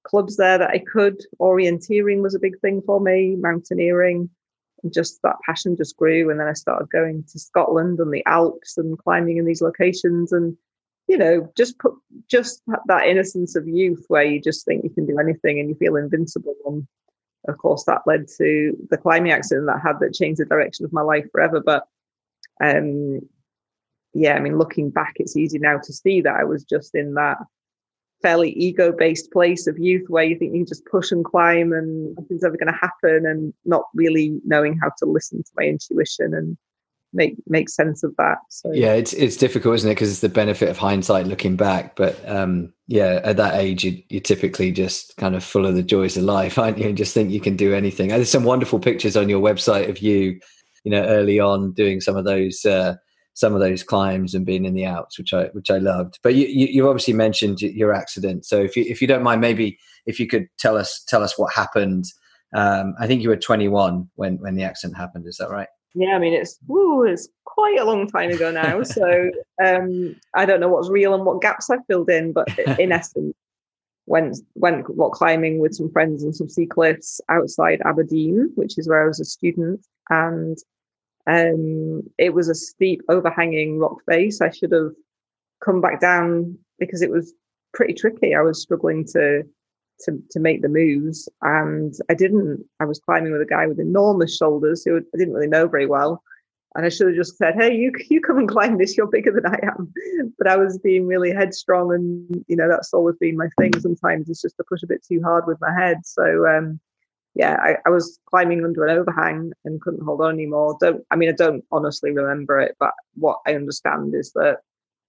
clubs 0.04 0.36
there 0.36 0.58
that 0.58 0.70
I 0.70 0.78
could. 0.78 1.22
Orienteering 1.40 2.20
was 2.20 2.34
a 2.34 2.40
big 2.40 2.58
thing 2.60 2.82
for 2.82 3.00
me, 3.00 3.36
mountaineering. 3.36 4.28
And 4.82 4.92
just 4.92 5.20
that 5.22 5.36
passion 5.44 5.76
just 5.76 5.96
grew. 5.96 6.30
And 6.30 6.38
then 6.38 6.46
I 6.46 6.52
started 6.52 6.90
going 6.90 7.24
to 7.32 7.38
Scotland 7.38 7.98
and 7.98 8.12
the 8.12 8.24
Alps 8.26 8.76
and 8.76 8.98
climbing 8.98 9.38
in 9.38 9.44
these 9.44 9.62
locations 9.62 10.32
and 10.32 10.56
you 11.08 11.16
know, 11.16 11.50
just 11.56 11.78
put 11.78 11.94
just 12.28 12.62
that 12.86 13.06
innocence 13.06 13.56
of 13.56 13.66
youth 13.66 14.04
where 14.08 14.24
you 14.24 14.40
just 14.40 14.64
think 14.64 14.84
you 14.84 14.90
can 14.90 15.06
do 15.06 15.18
anything 15.18 15.58
and 15.58 15.68
you 15.68 15.74
feel 15.74 15.96
invincible. 15.96 16.54
And 16.66 16.86
of 17.48 17.56
course, 17.56 17.84
that 17.84 18.02
led 18.06 18.26
to 18.36 18.76
the 18.90 18.98
climbing 18.98 19.32
accident 19.32 19.66
that 19.66 19.80
had 19.82 19.98
that 20.00 20.14
changed 20.14 20.40
the 20.40 20.44
direction 20.44 20.84
of 20.84 20.92
my 20.92 21.00
life 21.00 21.24
forever. 21.32 21.60
But 21.60 21.84
um, 22.62 23.20
yeah, 24.12 24.34
I 24.34 24.40
mean, 24.40 24.58
looking 24.58 24.90
back, 24.90 25.14
it's 25.16 25.36
easy 25.36 25.58
now 25.58 25.78
to 25.82 25.92
see 25.92 26.20
that 26.20 26.36
I 26.36 26.44
was 26.44 26.62
just 26.64 26.94
in 26.94 27.14
that 27.14 27.38
fairly 28.20 28.50
ego-based 28.50 29.30
place 29.30 29.66
of 29.66 29.78
youth 29.78 30.08
where 30.08 30.24
you 30.24 30.36
think 30.36 30.52
you 30.52 30.60
can 30.60 30.66
just 30.66 30.84
push 30.86 31.12
and 31.12 31.24
climb 31.24 31.72
and 31.72 32.16
nothing's 32.16 32.44
ever 32.44 32.56
going 32.56 32.72
to 32.72 32.78
happen, 32.78 33.24
and 33.24 33.54
not 33.64 33.84
really 33.94 34.40
knowing 34.44 34.76
how 34.76 34.90
to 34.98 35.06
listen 35.06 35.38
to 35.42 35.50
my 35.56 35.64
intuition 35.64 36.34
and 36.34 36.58
make 37.12 37.36
make 37.46 37.68
sense 37.68 38.02
of 38.02 38.14
that. 38.18 38.38
So 38.50 38.72
yeah, 38.72 38.94
it's 38.94 39.12
it's 39.12 39.36
difficult, 39.36 39.76
isn't 39.76 39.90
it? 39.90 39.94
Because 39.94 40.10
it's 40.10 40.20
the 40.20 40.28
benefit 40.28 40.68
of 40.68 40.78
hindsight 40.78 41.26
looking 41.26 41.56
back. 41.56 41.96
But 41.96 42.16
um, 42.28 42.72
yeah, 42.86 43.20
at 43.24 43.36
that 43.36 43.54
age, 43.54 43.84
you, 43.84 44.02
you're 44.08 44.20
typically 44.20 44.72
just 44.72 45.16
kind 45.16 45.34
of 45.34 45.44
full 45.44 45.66
of 45.66 45.74
the 45.74 45.82
joys 45.82 46.16
of 46.16 46.24
life, 46.24 46.58
aren't 46.58 46.78
you? 46.78 46.88
And 46.88 46.96
just 46.96 47.14
think 47.14 47.30
you 47.30 47.40
can 47.40 47.56
do 47.56 47.74
anything. 47.74 48.10
And 48.10 48.18
there's 48.18 48.30
some 48.30 48.44
wonderful 48.44 48.78
pictures 48.78 49.16
on 49.16 49.28
your 49.28 49.40
website 49.40 49.88
of 49.88 49.98
you, 49.98 50.38
you 50.84 50.90
know, 50.90 51.04
early 51.04 51.40
on 51.40 51.72
doing 51.72 52.00
some 52.00 52.16
of 52.16 52.24
those. 52.24 52.64
Uh, 52.64 52.96
some 53.34 53.54
of 53.54 53.60
those 53.60 53.84
climbs 53.84 54.34
and 54.34 54.44
being 54.44 54.64
in 54.64 54.74
the 54.74 54.84
Alps, 54.84 55.16
which 55.16 55.32
I 55.32 55.44
which 55.52 55.70
I 55.70 55.78
loved. 55.78 56.18
But 56.24 56.34
you, 56.34 56.48
you, 56.48 56.66
you 56.66 56.88
obviously 56.88 57.14
mentioned 57.14 57.60
your 57.60 57.94
accident, 57.94 58.44
so 58.44 58.60
if 58.60 58.76
you 58.76 58.84
if 58.88 59.00
you 59.00 59.06
don't 59.06 59.22
mind, 59.22 59.40
maybe 59.40 59.78
if 60.06 60.18
you 60.18 60.26
could 60.26 60.48
tell 60.58 60.76
us 60.76 61.04
tell 61.06 61.22
us 61.22 61.38
what 61.38 61.54
happened. 61.54 62.06
Um, 62.56 62.94
I 62.98 63.06
think 63.06 63.22
you 63.22 63.28
were 63.28 63.36
21 63.36 64.10
when 64.16 64.38
when 64.38 64.56
the 64.56 64.64
accident 64.64 64.98
happened. 64.98 65.26
Is 65.28 65.36
that 65.36 65.50
right? 65.50 65.68
Yeah, 65.94 66.14
I 66.14 66.18
mean 66.18 66.34
it's 66.34 66.58
woo, 66.66 67.04
it's 67.04 67.28
quite 67.44 67.78
a 67.78 67.84
long 67.84 68.06
time 68.08 68.30
ago 68.30 68.50
now. 68.50 68.82
So 68.84 69.30
um, 69.64 70.16
I 70.34 70.44
don't 70.44 70.60
know 70.60 70.68
what's 70.68 70.90
real 70.90 71.14
and 71.14 71.24
what 71.24 71.42
gaps 71.42 71.70
I've 71.70 71.86
filled 71.86 72.10
in, 72.10 72.32
but 72.32 72.46
in 72.78 72.92
essence, 73.00 73.34
went 74.06 74.38
went 74.54 74.86
rock 74.88 75.12
climbing 75.12 75.58
with 75.58 75.74
some 75.74 75.90
friends 75.90 76.22
and 76.22 76.34
some 76.34 76.48
sea 76.48 76.66
cliffs 76.66 77.20
outside 77.28 77.80
Aberdeen, 77.84 78.50
which 78.54 78.78
is 78.78 78.88
where 78.88 79.02
I 79.02 79.06
was 79.06 79.20
a 79.20 79.24
student, 79.24 79.86
and 80.10 80.56
um, 81.26 82.02
it 82.16 82.32
was 82.32 82.48
a 82.48 82.54
steep, 82.54 83.02
overhanging 83.08 83.78
rock 83.78 83.98
face. 84.08 84.40
I 84.40 84.50
should 84.50 84.72
have 84.72 84.92
come 85.62 85.80
back 85.80 86.00
down 86.00 86.56
because 86.78 87.02
it 87.02 87.10
was 87.10 87.34
pretty 87.74 87.92
tricky. 87.92 88.34
I 88.34 88.40
was 88.40 88.62
struggling 88.62 89.04
to 89.12 89.42
to 90.00 90.22
to 90.30 90.40
make 90.40 90.62
the 90.62 90.68
moves, 90.68 91.28
and 91.42 91.94
I 92.10 92.14
didn't. 92.14 92.64
I 92.80 92.84
was 92.84 93.00
climbing 93.00 93.32
with 93.32 93.42
a 93.42 93.46
guy 93.46 93.66
with 93.66 93.80
enormous 93.80 94.36
shoulders 94.36 94.84
who 94.84 94.98
I 94.98 95.18
didn't 95.18 95.34
really 95.34 95.48
know 95.48 95.66
very 95.66 95.86
well, 95.86 96.22
and 96.74 96.86
I 96.86 96.88
should 96.88 97.08
have 97.08 97.16
just 97.16 97.36
said, 97.36 97.54
"Hey, 97.54 97.74
you 97.74 97.92
you 98.10 98.20
come 98.20 98.38
and 98.38 98.48
climb 98.48 98.78
this. 98.78 98.96
You're 98.96 99.06
bigger 99.06 99.32
than 99.32 99.46
I 99.46 99.58
am." 99.66 99.92
But 100.38 100.46
I 100.46 100.56
was 100.56 100.78
being 100.78 101.06
really 101.06 101.32
headstrong, 101.32 101.92
and 101.92 102.44
you 102.48 102.56
know 102.56 102.68
that's 102.68 102.94
always 102.94 103.16
been 103.16 103.36
my 103.36 103.48
thing. 103.58 103.78
Sometimes 103.80 104.28
it's 104.28 104.42
just 104.42 104.56
to 104.56 104.64
push 104.68 104.82
a 104.82 104.86
bit 104.86 105.04
too 105.04 105.20
hard 105.24 105.46
with 105.46 105.60
my 105.60 105.72
head. 105.74 105.98
So 106.04 106.46
um, 106.46 106.80
yeah, 107.34 107.56
I, 107.60 107.76
I, 107.86 107.90
was 107.90 108.18
climbing 108.26 108.64
under 108.64 108.84
an 108.84 108.98
overhang 108.98 109.52
and 109.64 109.80
couldn't 109.80 110.04
hold 110.04 110.20
on 110.20 110.34
anymore. 110.34 110.76
Don't 110.80 111.04
I 111.10 111.16
mean 111.16 111.28
I 111.28 111.32
don't 111.32 111.64
honestly 111.72 112.12
remember 112.12 112.60
it, 112.60 112.76
but 112.78 112.92
what 113.14 113.38
I 113.46 113.54
understand 113.54 114.14
is 114.14 114.32
that 114.32 114.58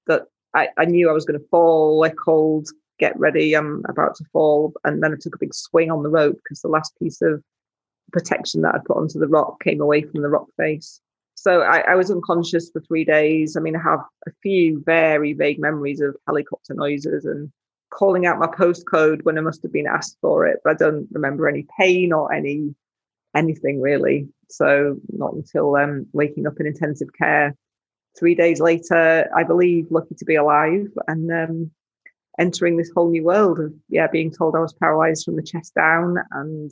that 0.07 0.23
I, 0.55 0.69
I 0.77 0.85
knew 0.85 1.09
I 1.09 1.13
was 1.13 1.25
going 1.25 1.39
to 1.39 1.47
fall. 1.47 2.03
I 2.03 2.09
called 2.09 2.69
get 2.99 3.19
ready, 3.19 3.53
I'm 3.55 3.83
about 3.87 4.15
to 4.15 4.25
fall. 4.31 4.73
And 4.83 5.01
then 5.01 5.13
I 5.13 5.17
took 5.19 5.35
a 5.35 5.39
big 5.39 5.53
swing 5.53 5.89
on 5.91 6.03
the 6.03 6.09
rope 6.09 6.37
because 6.43 6.61
the 6.61 6.67
last 6.67 6.93
piece 6.99 7.21
of 7.21 7.43
protection 8.11 8.61
that 8.61 8.75
I'd 8.75 8.85
put 8.85 8.97
onto 8.97 9.19
the 9.19 9.27
rock 9.27 9.63
came 9.63 9.81
away 9.81 10.01
from 10.01 10.21
the 10.21 10.29
rock 10.29 10.47
face. 10.57 10.99
So 11.35 11.61
I, 11.61 11.79
I, 11.91 11.95
was 11.95 12.11
unconscious 12.11 12.69
for 12.69 12.81
three 12.81 13.05
days. 13.05 13.55
I 13.55 13.61
mean, 13.61 13.75
I 13.75 13.81
have 13.81 14.01
a 14.27 14.31
few 14.43 14.83
very 14.85 15.31
vague 15.31 15.59
memories 15.59 16.01
of 16.01 16.17
helicopter 16.27 16.73
noises 16.73 17.23
and 17.23 17.49
calling 17.91 18.25
out 18.25 18.39
my 18.39 18.47
postcode 18.47 19.23
when 19.23 19.37
I 19.37 19.41
must 19.41 19.63
have 19.63 19.71
been 19.71 19.87
asked 19.87 20.17
for 20.19 20.45
it, 20.45 20.59
but 20.63 20.71
I 20.71 20.73
don't 20.73 21.07
remember 21.11 21.47
any 21.47 21.65
pain 21.79 22.11
or 22.11 22.33
any 22.33 22.75
anything 23.35 23.79
really. 23.79 24.27
So 24.49 24.97
not 25.13 25.33
until 25.33 25.75
um, 25.75 26.07
waking 26.11 26.45
up 26.45 26.59
in 26.59 26.67
intensive 26.67 27.09
care 27.17 27.55
three 28.17 28.35
days 28.35 28.59
later, 28.59 29.29
I 29.35 29.43
believe, 29.43 29.87
lucky 29.89 30.15
to 30.15 30.25
be 30.25 30.35
alive, 30.35 30.87
and 31.07 31.31
um, 31.31 31.71
entering 32.37 32.77
this 32.77 32.91
whole 32.95 33.09
new 33.09 33.23
world 33.23 33.59
of 33.59 33.73
yeah 33.89 34.07
being 34.07 34.31
told 34.31 34.55
I 34.55 34.59
was 34.59 34.73
paralyzed 34.73 35.25
from 35.25 35.35
the 35.35 35.43
chest 35.43 35.73
down 35.75 36.17
and 36.31 36.71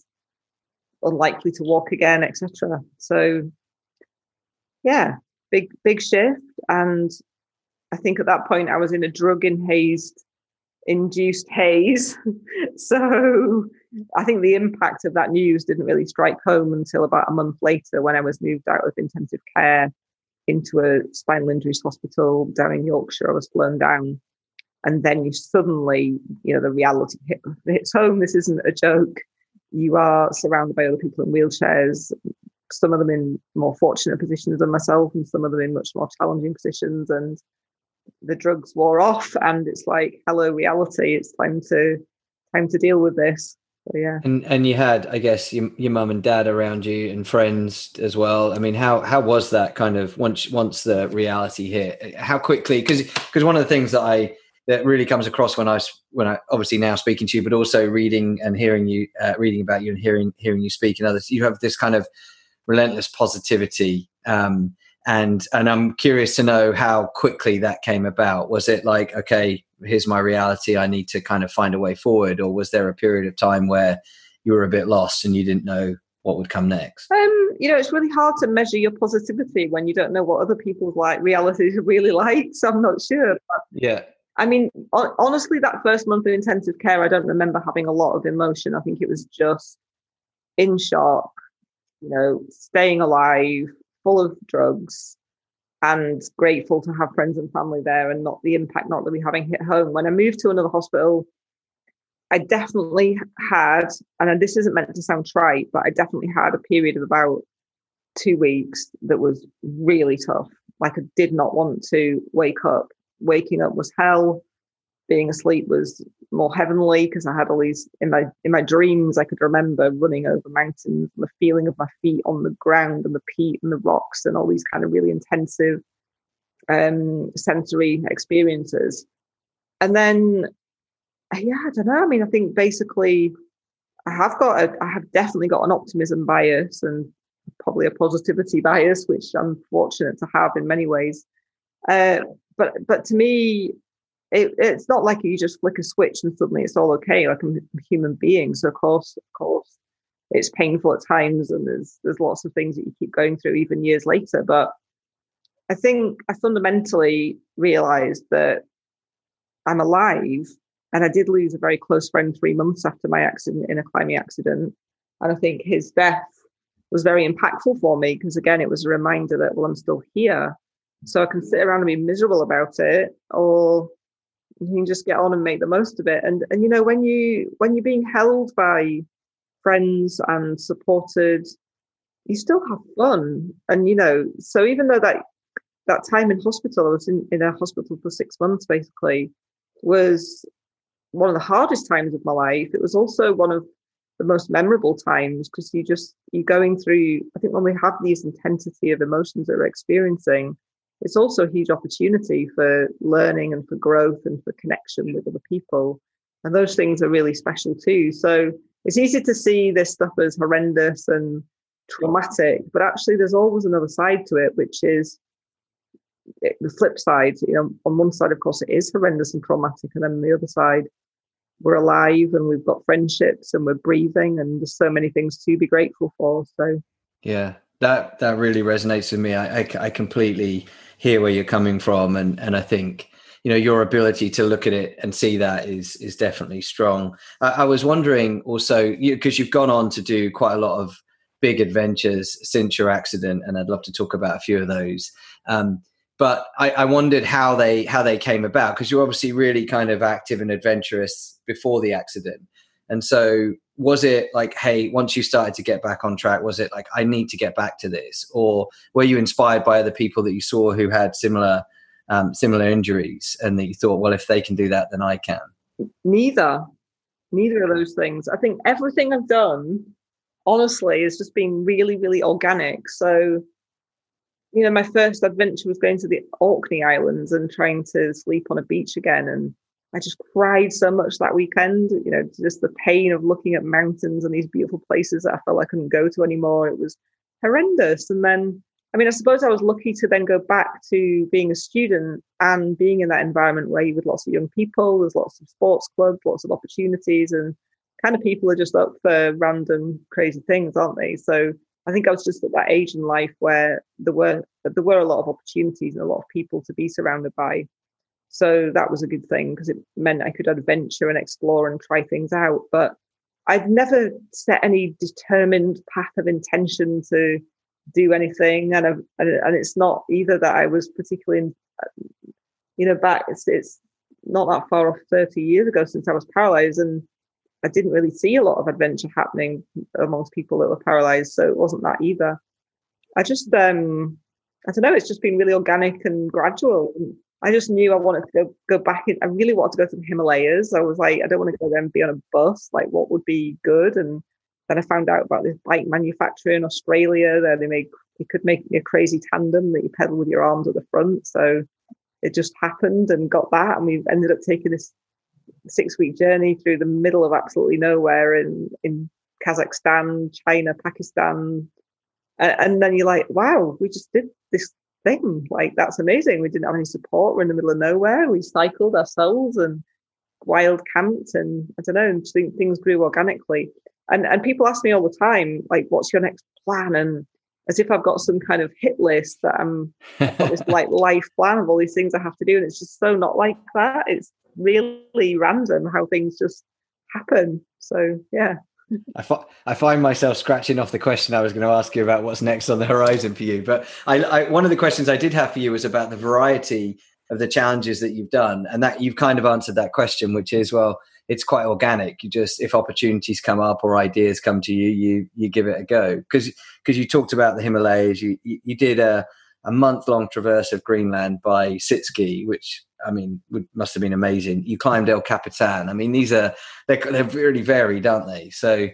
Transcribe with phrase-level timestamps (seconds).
[1.03, 2.81] unlikely to walk again, etc.
[2.97, 3.49] So
[4.83, 5.15] yeah,
[5.51, 7.11] big big shift, and
[7.91, 10.23] I think at that point I was in a drug enhanced
[10.87, 12.17] induced haze.
[12.77, 13.65] so
[14.15, 17.57] I think the impact of that news didn't really strike home until about a month
[17.61, 19.91] later when I was moved out of intensive care
[20.47, 23.29] into a spinal injuries hospital down in Yorkshire.
[23.29, 24.19] I was flown down
[24.87, 28.19] and then you suddenly, you know, the reality hit, hits home.
[28.19, 29.19] This isn't a joke.
[29.71, 32.13] You are surrounded by other people in wheelchairs,
[32.71, 35.89] some of them in more fortunate positions than myself, and some of them in much
[35.93, 37.09] more challenging positions.
[37.09, 37.37] And
[38.21, 41.15] the drugs wore off, and it's like, hello, reality.
[41.15, 41.97] It's time to
[42.55, 43.57] time to deal with this.
[43.91, 44.19] So, yeah.
[44.23, 47.91] And and you had, I guess, your your mum and dad around you and friends
[47.99, 48.53] as well.
[48.53, 52.15] I mean, how how was that kind of once once the reality hit?
[52.15, 52.79] How quickly?
[52.79, 54.37] Because because one of the things that I
[54.67, 55.79] that really comes across when I
[56.11, 59.61] when I obviously now speaking to you, but also reading and hearing you uh, reading
[59.61, 61.29] about you and hearing hearing you speak and others.
[61.29, 62.07] You have this kind of
[62.67, 64.09] relentless positivity.
[64.25, 64.75] Um,
[65.07, 68.49] and and I'm curious to know how quickly that came about.
[68.49, 71.95] Was it like, okay, here's my reality, I need to kind of find a way
[71.95, 74.01] forward, or was there a period of time where
[74.43, 77.09] you were a bit lost and you didn't know what would come next?
[77.09, 80.41] Um, you know, it's really hard to measure your positivity when you don't know what
[80.41, 82.49] other people's like realities are really like.
[82.51, 83.35] So I'm not sure.
[83.47, 84.01] But, yeah.
[84.37, 88.13] I mean, honestly, that first month of intensive care, I don't remember having a lot
[88.13, 88.75] of emotion.
[88.75, 89.77] I think it was just
[90.57, 91.31] in shock,
[92.01, 93.65] you know, staying alive,
[94.03, 95.17] full of drugs,
[95.81, 99.47] and grateful to have friends and family there and not the impact not really having
[99.47, 99.91] hit home.
[99.91, 101.25] When I moved to another hospital,
[102.29, 103.87] I definitely had,
[104.19, 107.41] and this isn't meant to sound trite, but I definitely had a period of about
[108.15, 110.49] two weeks that was really tough.
[110.79, 112.91] Like I did not want to wake up.
[113.19, 114.43] Waking up was hell
[115.07, 119.17] being asleep was more heavenly because I had all these in my in my dreams.
[119.17, 123.15] I could remember running over mountains, the feeling of my feet on the ground and
[123.15, 125.81] the peat and the rocks, and all these kind of really intensive
[126.69, 129.05] um, sensory experiences.
[129.79, 130.47] And then,
[131.35, 132.03] yeah, I don't know.
[132.03, 133.33] I mean, I think basically,
[134.05, 137.07] I have got a, I have definitely got an optimism bias and
[137.59, 141.25] probably a positivity bias, which I'm fortunate to have in many ways.
[141.87, 142.19] Uh,
[142.57, 143.71] but but to me,
[144.31, 147.27] it, it's not like you just flick a switch and suddenly it's all okay.
[147.27, 149.77] Like I'm a human being, so of course, of course,
[150.31, 153.55] it's painful at times, and there's there's lots of things that you keep going through
[153.55, 154.43] even years later.
[154.45, 154.71] But
[155.69, 158.63] I think I fundamentally realized that
[159.65, 160.47] I'm alive,
[160.93, 163.83] and I did lose a very close friend three months after my accident in a
[163.83, 164.73] climbing accident,
[165.21, 166.23] and I think his death
[166.91, 170.01] was very impactful for me because again, it was a reminder that well, I'm still
[170.13, 170.55] here.
[171.05, 173.89] So I can sit around and be miserable about it, or
[174.59, 176.23] you can just get on and make the most of it.
[176.23, 179.01] And and you know when you when you're being held by
[179.63, 181.45] friends and supported
[182.25, 183.53] you still have fun.
[183.69, 185.23] And you know so even though that
[185.87, 189.31] that time in hospital i was in, in a hospital for six months basically
[189.83, 190.45] was
[191.11, 192.69] one of the hardest times of my life.
[192.73, 193.65] It was also one of
[194.19, 197.93] the most memorable times because you just you're going through i think when we have
[198.01, 200.57] these intensity of emotions that we're experiencing
[201.01, 205.41] it's also a huge opportunity for learning and for growth and for connection with other
[205.47, 205.99] people.
[206.43, 208.11] And those things are really special too.
[208.11, 208.51] So
[208.85, 211.43] it's easy to see this stuff as horrendous and
[211.89, 215.19] traumatic, but actually, there's always another side to it, which is
[216.41, 217.35] the flip side.
[217.47, 220.33] You know, on one side, of course, it is horrendous and traumatic, and then the
[220.33, 220.85] other side,
[221.61, 225.57] we're alive and we've got friendships and we're breathing, and there's so many things to
[225.57, 226.45] be grateful for.
[226.55, 226.81] So,
[227.23, 229.33] yeah, that that really resonates with me.
[229.33, 233.09] I, I, I completely hear where you're coming from, and and I think
[233.43, 237.15] you know your ability to look at it and see that is is definitely strong.
[237.41, 240.79] I, I was wondering also because you, you've gone on to do quite a lot
[240.79, 240.97] of
[241.41, 245.11] big adventures since your accident, and I'd love to talk about a few of those.
[245.47, 245.81] Um,
[246.19, 249.91] but I, I, wondered how they how they came about because you're obviously really kind
[249.91, 252.41] of active and adventurous before the accident,
[252.89, 256.59] and so was it like hey once you started to get back on track was
[256.59, 258.29] it like i need to get back to this?
[258.33, 261.63] Or were you inspired by other people that you saw who had similar
[262.09, 265.17] um, similar injuries and that you thought well if they can do that then i
[265.17, 265.39] can?
[266.03, 266.63] Neither.
[267.31, 268.27] Neither of those things.
[268.27, 269.85] I think everything i've done
[270.45, 272.89] honestly has just been really really organic.
[272.89, 273.43] So
[274.53, 278.47] you know my first adventure was going to the orkney islands and trying to sleep
[278.49, 279.53] on a beach again and
[279.95, 281.91] I just cried so much that weekend.
[281.91, 285.39] You know, just the pain of looking at mountains and these beautiful places that I
[285.45, 286.67] felt I couldn't go to anymore.
[286.67, 286.97] It was
[287.41, 288.09] horrendous.
[288.09, 288.61] And then,
[288.93, 292.23] I mean, I suppose I was lucky to then go back to being a student
[292.39, 295.49] and being in that environment where you with lots of young people, there's lots of
[295.49, 297.55] sports clubs, lots of opportunities, and
[298.03, 301.15] kind of people are just up for random crazy things, aren't they?
[301.15, 301.53] So
[301.87, 304.99] I think I was just at that age in life where there were there were
[304.99, 307.67] a lot of opportunities and a lot of people to be surrounded by.
[308.29, 311.79] So that was a good thing because it meant I could adventure and explore and
[311.79, 312.61] try things out.
[312.71, 312.95] But
[313.47, 317.39] I'd never set any determined path of intention to
[317.93, 321.55] do anything, and I've, and it's not either that I was particularly,
[322.75, 323.23] you know, back.
[323.29, 323.79] It's, it's
[324.25, 326.79] not that far off 30 years ago since I was paralyzed.
[326.79, 327.03] And
[327.63, 329.63] I didn't really see a lot of adventure happening
[329.99, 331.33] amongst people that were paralyzed.
[331.33, 332.39] So it wasn't that either.
[333.15, 334.17] I just, um,
[334.67, 336.93] I don't know, it's just been really organic and gradual.
[337.43, 339.17] I just knew I wanted to go, go back in.
[339.21, 340.73] I really wanted to go to the Himalayas.
[340.73, 342.69] I was like, I don't want to go there and be on a bus.
[342.73, 343.95] Like, what would be good?
[343.95, 344.23] And
[344.67, 347.39] then I found out about this bike manufacturer in Australia.
[347.39, 347.89] There, they make
[348.19, 350.85] you could make me a crazy tandem that you pedal with your arms at the
[350.89, 351.27] front.
[351.27, 351.63] So
[352.23, 354.91] it just happened and got that, and we ended up taking this
[355.67, 359.09] six week journey through the middle of absolutely nowhere in in
[359.45, 361.69] Kazakhstan, China, Pakistan,
[362.39, 364.71] and, and then you're like, wow, we just did this
[365.07, 365.47] thing.
[365.49, 366.41] Like that's amazing.
[366.41, 367.35] We didn't have any support.
[367.35, 368.29] We're in the middle of nowhere.
[368.29, 369.83] We cycled ourselves and
[370.45, 372.09] wild camped, and I don't know.
[372.09, 373.69] And things grew organically.
[374.09, 376.95] And and people ask me all the time, like, what's your next plan?
[376.95, 377.25] And
[377.69, 381.27] as if I've got some kind of hit list that I'm got this like life
[381.35, 382.57] plan of all these things I have to do.
[382.57, 384.05] And it's just so not like that.
[384.07, 386.63] It's really random how things just
[387.13, 387.61] happen.
[387.79, 388.55] So yeah.
[389.15, 392.03] I, fi- I find myself scratching off the question I was going to ask you
[392.03, 393.61] about what's next on the horizon for you.
[393.61, 396.15] But I, I, one of the questions I did have for you was about the
[396.15, 400.33] variety of the challenges that you've done, and that you've kind of answered that question,
[400.33, 402.23] which is well, it's quite organic.
[402.23, 405.79] You just if opportunities come up or ideas come to you, you you give it
[405.79, 406.15] a go.
[406.15, 406.53] Because
[406.83, 409.25] because you talked about the Himalayas, you you, you did a
[409.67, 414.01] a month long traverse of Greenland by sit ski, which I mean would, must have
[414.01, 414.63] been amazing.
[414.65, 415.89] You climbed El Capitan.
[415.89, 416.53] I mean these are
[416.87, 418.49] they're they're really varied, aren't they?
[418.49, 418.89] So.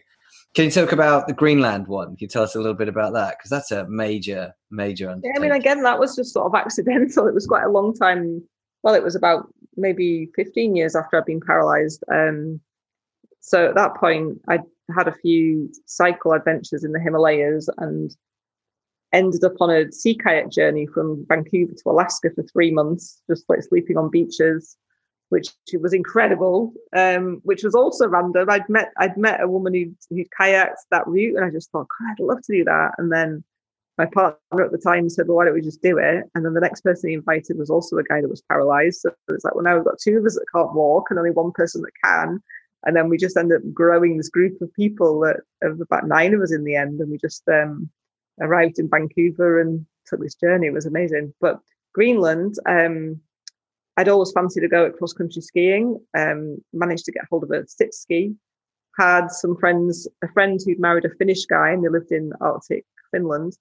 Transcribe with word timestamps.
Can 0.55 0.65
you 0.65 0.71
talk 0.71 0.91
about 0.91 1.25
the 1.25 1.33
Greenland 1.33 1.87
one? 1.87 2.09
Can 2.09 2.17
you 2.19 2.27
tell 2.27 2.43
us 2.43 2.53
a 2.53 2.59
little 2.59 2.75
bit 2.75 2.87
about 2.87 3.13
that? 3.13 3.39
Because 3.39 3.49
that's 3.49 3.71
a 3.71 3.87
major, 3.89 4.53
major. 4.69 5.19
Yeah, 5.23 5.31
I 5.35 5.39
mean, 5.39 5.51
again, 5.51 5.81
that 5.81 5.97
was 5.97 6.15
just 6.15 6.31
sort 6.31 6.45
of 6.45 6.53
accidental. 6.53 7.25
It 7.25 7.33
was 7.33 7.47
quite 7.47 7.63
a 7.63 7.71
long 7.71 7.95
time 7.95 8.43
well, 8.83 8.93
it 8.93 9.03
was 9.03 9.15
about 9.15 9.47
maybe 9.75 10.29
15 10.35 10.75
years 10.75 10.95
after 10.95 11.17
I'd 11.17 11.25
been 11.25 11.41
paralyzed. 11.41 12.03
Um, 12.11 12.59
so 13.39 13.69
at 13.69 13.75
that 13.75 13.95
point, 13.95 14.39
I 14.49 14.59
had 14.95 15.07
a 15.07 15.15
few 15.15 15.71
cycle 15.85 16.33
adventures 16.33 16.83
in 16.83 16.91
the 16.91 16.99
Himalayas 16.99 17.69
and 17.77 18.15
ended 19.13 19.43
up 19.43 19.53
on 19.61 19.69
a 19.69 19.91
sea 19.91 20.15
kayak 20.15 20.51
journey 20.51 20.87
from 20.87 21.25
Vancouver 21.29 21.73
to 21.73 21.89
Alaska 21.89 22.29
for 22.35 22.43
three 22.43 22.71
months, 22.71 23.21
just 23.29 23.45
like 23.47 23.61
sleeping 23.61 23.97
on 23.97 24.09
beaches, 24.09 24.75
which 25.29 25.49
was 25.79 25.93
incredible. 25.93 26.73
Um, 26.95 27.39
which 27.43 27.63
was 27.63 27.75
also 27.75 28.07
random. 28.07 28.49
I'd 28.49 28.67
met 28.67 28.91
I'd 28.97 29.17
met 29.17 29.41
a 29.41 29.47
woman 29.47 29.73
who 29.73 29.93
who 30.09 30.23
kayaked 30.39 30.83
that 30.91 31.07
route, 31.07 31.35
and 31.35 31.45
I 31.45 31.49
just 31.49 31.71
thought, 31.71 31.87
God, 31.99 32.11
I'd 32.11 32.23
love 32.23 32.41
to 32.41 32.57
do 32.57 32.63
that. 32.65 32.91
And 32.97 33.11
then 33.11 33.43
my 33.97 34.05
partner 34.07 34.63
at 34.63 34.71
the 34.71 34.77
time 34.77 35.09
said, 35.09 35.27
Well, 35.27 35.37
why 35.37 35.45
don't 35.45 35.53
we 35.53 35.61
just 35.61 35.81
do 35.81 35.97
it? 35.97 36.25
And 36.33 36.45
then 36.45 36.53
the 36.53 36.61
next 36.61 36.81
person 36.81 37.09
he 37.09 37.15
invited 37.15 37.57
was 37.57 37.69
also 37.69 37.97
a 37.97 38.03
guy 38.03 38.21
that 38.21 38.29
was 38.29 38.43
paralyzed. 38.49 39.01
So 39.01 39.11
it's 39.29 39.43
like, 39.43 39.53
well, 39.53 39.63
now 39.63 39.75
we've 39.75 39.85
got 39.85 39.99
two 39.99 40.17
of 40.17 40.25
us 40.25 40.35
that 40.35 40.45
can't 40.53 40.73
walk 40.73 41.07
and 41.09 41.19
only 41.19 41.31
one 41.31 41.51
person 41.51 41.81
that 41.83 41.91
can. 42.03 42.41
And 42.85 42.95
then 42.95 43.07
we 43.07 43.17
just 43.17 43.37
end 43.37 43.53
up 43.53 43.61
growing 43.73 44.17
this 44.17 44.29
group 44.29 44.59
of 44.61 44.73
people 44.73 45.19
that 45.21 45.37
of 45.61 45.79
about 45.79 46.07
nine 46.07 46.33
of 46.33 46.41
us 46.41 46.51
in 46.51 46.63
the 46.63 46.75
end. 46.75 46.99
And 46.99 47.11
we 47.11 47.17
just 47.17 47.43
um, 47.47 47.89
arrived 48.39 48.79
in 48.79 48.89
Vancouver 48.89 49.61
and 49.61 49.85
took 50.05 50.19
this 50.19 50.35
journey. 50.35 50.67
It 50.67 50.73
was 50.73 50.85
amazing. 50.85 51.33
But 51.39 51.59
Greenland, 51.93 52.55
um, 52.65 53.19
I'd 53.97 54.09
always 54.09 54.31
fancied 54.31 54.61
to 54.61 54.67
go 54.67 54.85
at 54.85 54.97
cross 54.97 55.13
country 55.13 55.41
skiing. 55.41 55.99
Um, 56.17 56.57
managed 56.73 57.05
to 57.05 57.11
get 57.11 57.25
hold 57.29 57.43
of 57.43 57.51
a 57.51 57.67
sit 57.67 57.93
ski. 57.93 58.35
Had 58.97 59.31
some 59.31 59.57
friends, 59.57 60.07
a 60.23 60.27
friend 60.29 60.59
who'd 60.63 60.79
married 60.79 61.05
a 61.05 61.15
Finnish 61.15 61.45
guy 61.45 61.71
and 61.71 61.83
they 61.83 61.89
lived 61.89 62.11
in 62.11 62.31
Arctic 62.41 62.85
Finland 63.11 63.57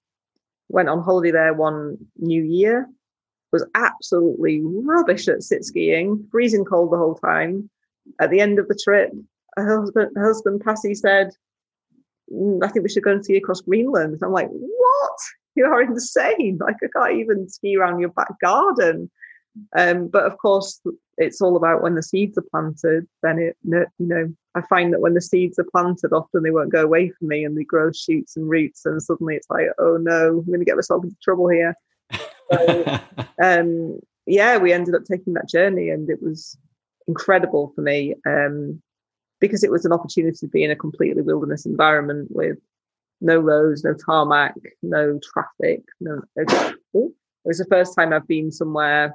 went 0.69 0.89
on 0.89 1.01
holiday 1.01 1.31
there 1.31 1.53
one 1.53 1.97
New 2.17 2.43
Year, 2.43 2.89
was 3.51 3.65
absolutely 3.75 4.61
rubbish 4.63 5.27
at 5.27 5.43
sit 5.43 5.63
skiing, 5.63 6.27
freezing 6.31 6.65
cold 6.65 6.91
the 6.91 6.97
whole 6.97 7.15
time. 7.15 7.69
At 8.19 8.31
the 8.31 8.41
end 8.41 8.59
of 8.59 8.67
the 8.67 8.79
trip, 8.83 9.11
her 9.55 9.79
husband, 9.79 10.11
her 10.15 10.25
husband 10.25 10.61
Pasi 10.65 10.95
said, 10.95 11.29
mm, 12.31 12.63
I 12.63 12.67
think 12.67 12.83
we 12.83 12.89
should 12.89 13.03
go 13.03 13.11
and 13.11 13.23
ski 13.23 13.37
across 13.37 13.61
Greenland. 13.61 14.19
I'm 14.23 14.31
like, 14.31 14.49
what? 14.49 15.19
You 15.55 15.65
are 15.65 15.81
insane. 15.81 16.57
Like, 16.59 16.77
I 16.83 16.87
can't 16.95 17.19
even 17.19 17.49
ski 17.49 17.77
around 17.77 17.99
your 17.99 18.09
back 18.09 18.39
garden. 18.41 19.09
Um, 19.77 20.07
but 20.07 20.25
of 20.25 20.37
course, 20.37 20.81
it's 21.17 21.41
all 21.41 21.55
about 21.55 21.83
when 21.83 21.95
the 21.95 22.03
seeds 22.03 22.37
are 22.37 22.45
planted, 22.49 23.07
then 23.21 23.37
it, 23.37 23.57
you 23.63 23.85
know, 23.99 24.33
I 24.55 24.61
find 24.61 24.91
that 24.93 25.01
when 25.01 25.13
the 25.13 25.21
seeds 25.21 25.59
are 25.59 25.67
planted, 25.71 26.11
often 26.11 26.43
they 26.43 26.51
won't 26.51 26.71
go 26.71 26.83
away 26.83 27.09
from 27.09 27.27
me 27.27 27.43
and 27.43 27.57
they 27.57 27.63
grow 27.63 27.91
shoots 27.91 28.35
and 28.35 28.49
roots. 28.49 28.85
And 28.85 29.01
suddenly 29.01 29.35
it's 29.35 29.49
like, 29.49 29.67
oh 29.77 29.97
no, 29.97 30.29
I'm 30.29 30.45
going 30.45 30.59
to 30.59 30.65
get 30.65 30.75
myself 30.75 31.03
into 31.03 31.15
trouble 31.21 31.49
here. 31.49 31.75
So, 32.51 32.99
um, 33.43 33.99
yeah, 34.25 34.57
we 34.57 34.73
ended 34.73 34.95
up 34.95 35.05
taking 35.05 35.33
that 35.33 35.49
journey 35.49 35.89
and 35.89 36.09
it 36.09 36.21
was 36.21 36.57
incredible 37.07 37.71
for 37.75 37.81
me 37.81 38.15
um, 38.25 38.81
because 39.43 39.61
it 39.61 39.71
was 39.71 39.83
an 39.83 39.91
opportunity 39.91 40.37
to 40.37 40.47
be 40.47 40.63
in 40.63 40.71
a 40.71 40.75
completely 40.75 41.21
wilderness 41.21 41.65
environment 41.65 42.29
with 42.31 42.57
no 43.19 43.37
roads, 43.37 43.83
no 43.83 43.93
tarmac, 43.93 44.55
no 44.81 45.19
traffic. 45.21 45.83
No, 45.99 46.21
it 46.37 47.11
was 47.43 47.57
the 47.57 47.65
first 47.65 47.93
time 47.93 48.13
I've 48.13 48.25
been 48.25 48.53
somewhere 48.53 49.13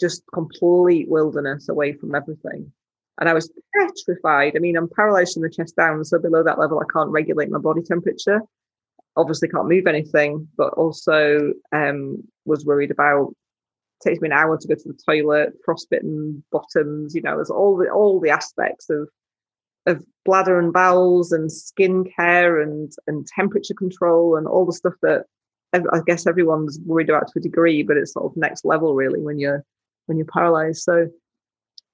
just 0.00 0.22
complete 0.32 1.10
wilderness 1.10 1.68
away 1.68 1.92
from 1.92 2.14
everything. 2.14 2.72
And 3.20 3.28
I 3.28 3.34
was 3.34 3.50
petrified. 3.74 4.54
I 4.56 4.60
mean, 4.60 4.78
I'm 4.78 4.88
paralyzed 4.88 5.34
from 5.34 5.42
the 5.42 5.50
chest 5.50 5.76
down. 5.76 6.02
So 6.06 6.18
below 6.18 6.42
that 6.42 6.58
level, 6.58 6.80
I 6.80 6.90
can't 6.90 7.10
regulate 7.10 7.50
my 7.50 7.58
body 7.58 7.82
temperature. 7.82 8.40
Obviously, 9.14 9.48
can't 9.48 9.68
move 9.68 9.86
anything, 9.86 10.48
but 10.56 10.72
also 10.72 11.52
um, 11.72 12.24
was 12.46 12.64
worried 12.64 12.90
about 12.90 13.34
takes 14.02 14.20
me 14.20 14.28
an 14.28 14.32
hour 14.32 14.56
to 14.56 14.68
go 14.68 14.74
to 14.74 14.88
the 14.88 14.98
toilet, 15.06 15.52
frostbitten 15.64 16.42
bottoms, 16.50 17.14
you 17.14 17.20
know, 17.20 17.36
there's 17.36 17.50
all 17.50 17.76
the 17.76 17.90
all 17.90 18.20
the 18.20 18.30
aspects 18.30 18.88
of 18.88 19.08
of 19.86 20.04
bladder 20.24 20.58
and 20.58 20.72
bowels 20.72 21.32
and 21.32 21.50
skin 21.50 22.04
care 22.16 22.60
and 22.60 22.92
and 23.06 23.26
temperature 23.26 23.74
control 23.74 24.36
and 24.36 24.46
all 24.46 24.66
the 24.66 24.72
stuff 24.72 24.94
that 25.02 25.24
I 25.72 26.00
guess 26.06 26.26
everyone's 26.26 26.78
worried 26.86 27.10
about 27.10 27.26
to 27.28 27.38
a 27.38 27.42
degree, 27.42 27.82
but 27.82 27.96
it's 27.96 28.12
sort 28.12 28.26
of 28.26 28.36
next 28.36 28.64
level 28.64 28.94
really 28.94 29.20
when 29.20 29.38
you're 29.38 29.64
when 30.06 30.16
you're 30.16 30.26
paralyzed. 30.32 30.82
So 30.82 31.08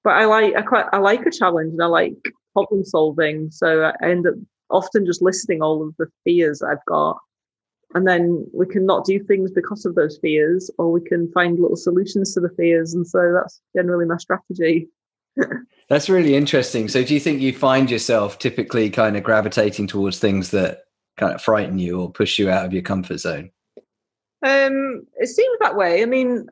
but 0.04 0.10
I 0.10 0.24
like 0.26 0.54
I 0.56 0.62
quite 0.62 0.86
I 0.92 0.98
like 0.98 1.26
a 1.26 1.30
challenge 1.30 1.72
and 1.72 1.82
I 1.82 1.86
like 1.86 2.16
problem 2.52 2.84
solving. 2.84 3.50
So 3.50 3.82
I 3.82 4.06
end 4.06 4.26
up 4.26 4.34
often 4.70 5.06
just 5.06 5.22
listing 5.22 5.62
all 5.62 5.86
of 5.86 5.94
the 5.98 6.06
fears 6.24 6.62
I've 6.62 6.84
got. 6.86 7.18
And 7.94 8.08
then 8.08 8.46
we 8.54 8.66
can 8.66 8.86
not 8.86 9.04
do 9.04 9.22
things 9.22 9.50
because 9.50 9.84
of 9.84 9.94
those 9.94 10.18
fears, 10.22 10.70
or 10.78 10.90
we 10.90 11.02
can 11.02 11.30
find 11.32 11.58
little 11.58 11.76
solutions 11.76 12.32
to 12.32 12.40
the 12.40 12.48
fears. 12.56 12.94
And 12.94 13.06
so 13.06 13.32
that's 13.34 13.60
generally 13.76 14.06
my 14.06 14.16
strategy. 14.16 14.88
that's 15.92 16.08
really 16.08 16.34
interesting. 16.34 16.88
So 16.88 17.04
do 17.04 17.12
you 17.12 17.20
think 17.20 17.42
you 17.42 17.52
find 17.52 17.90
yourself 17.90 18.38
typically 18.38 18.88
kind 18.88 19.14
of 19.14 19.22
gravitating 19.22 19.88
towards 19.88 20.18
things 20.18 20.50
that 20.52 20.84
kind 21.18 21.34
of 21.34 21.42
frighten 21.42 21.78
you 21.78 22.00
or 22.00 22.10
push 22.10 22.38
you 22.38 22.48
out 22.48 22.64
of 22.64 22.72
your 22.72 22.80
comfort 22.80 23.18
zone? 23.18 23.50
Um, 24.42 25.06
it 25.16 25.28
seems 25.28 25.58
that 25.60 25.76
way. 25.76 26.02
I 26.02 26.06
mean, 26.06 26.46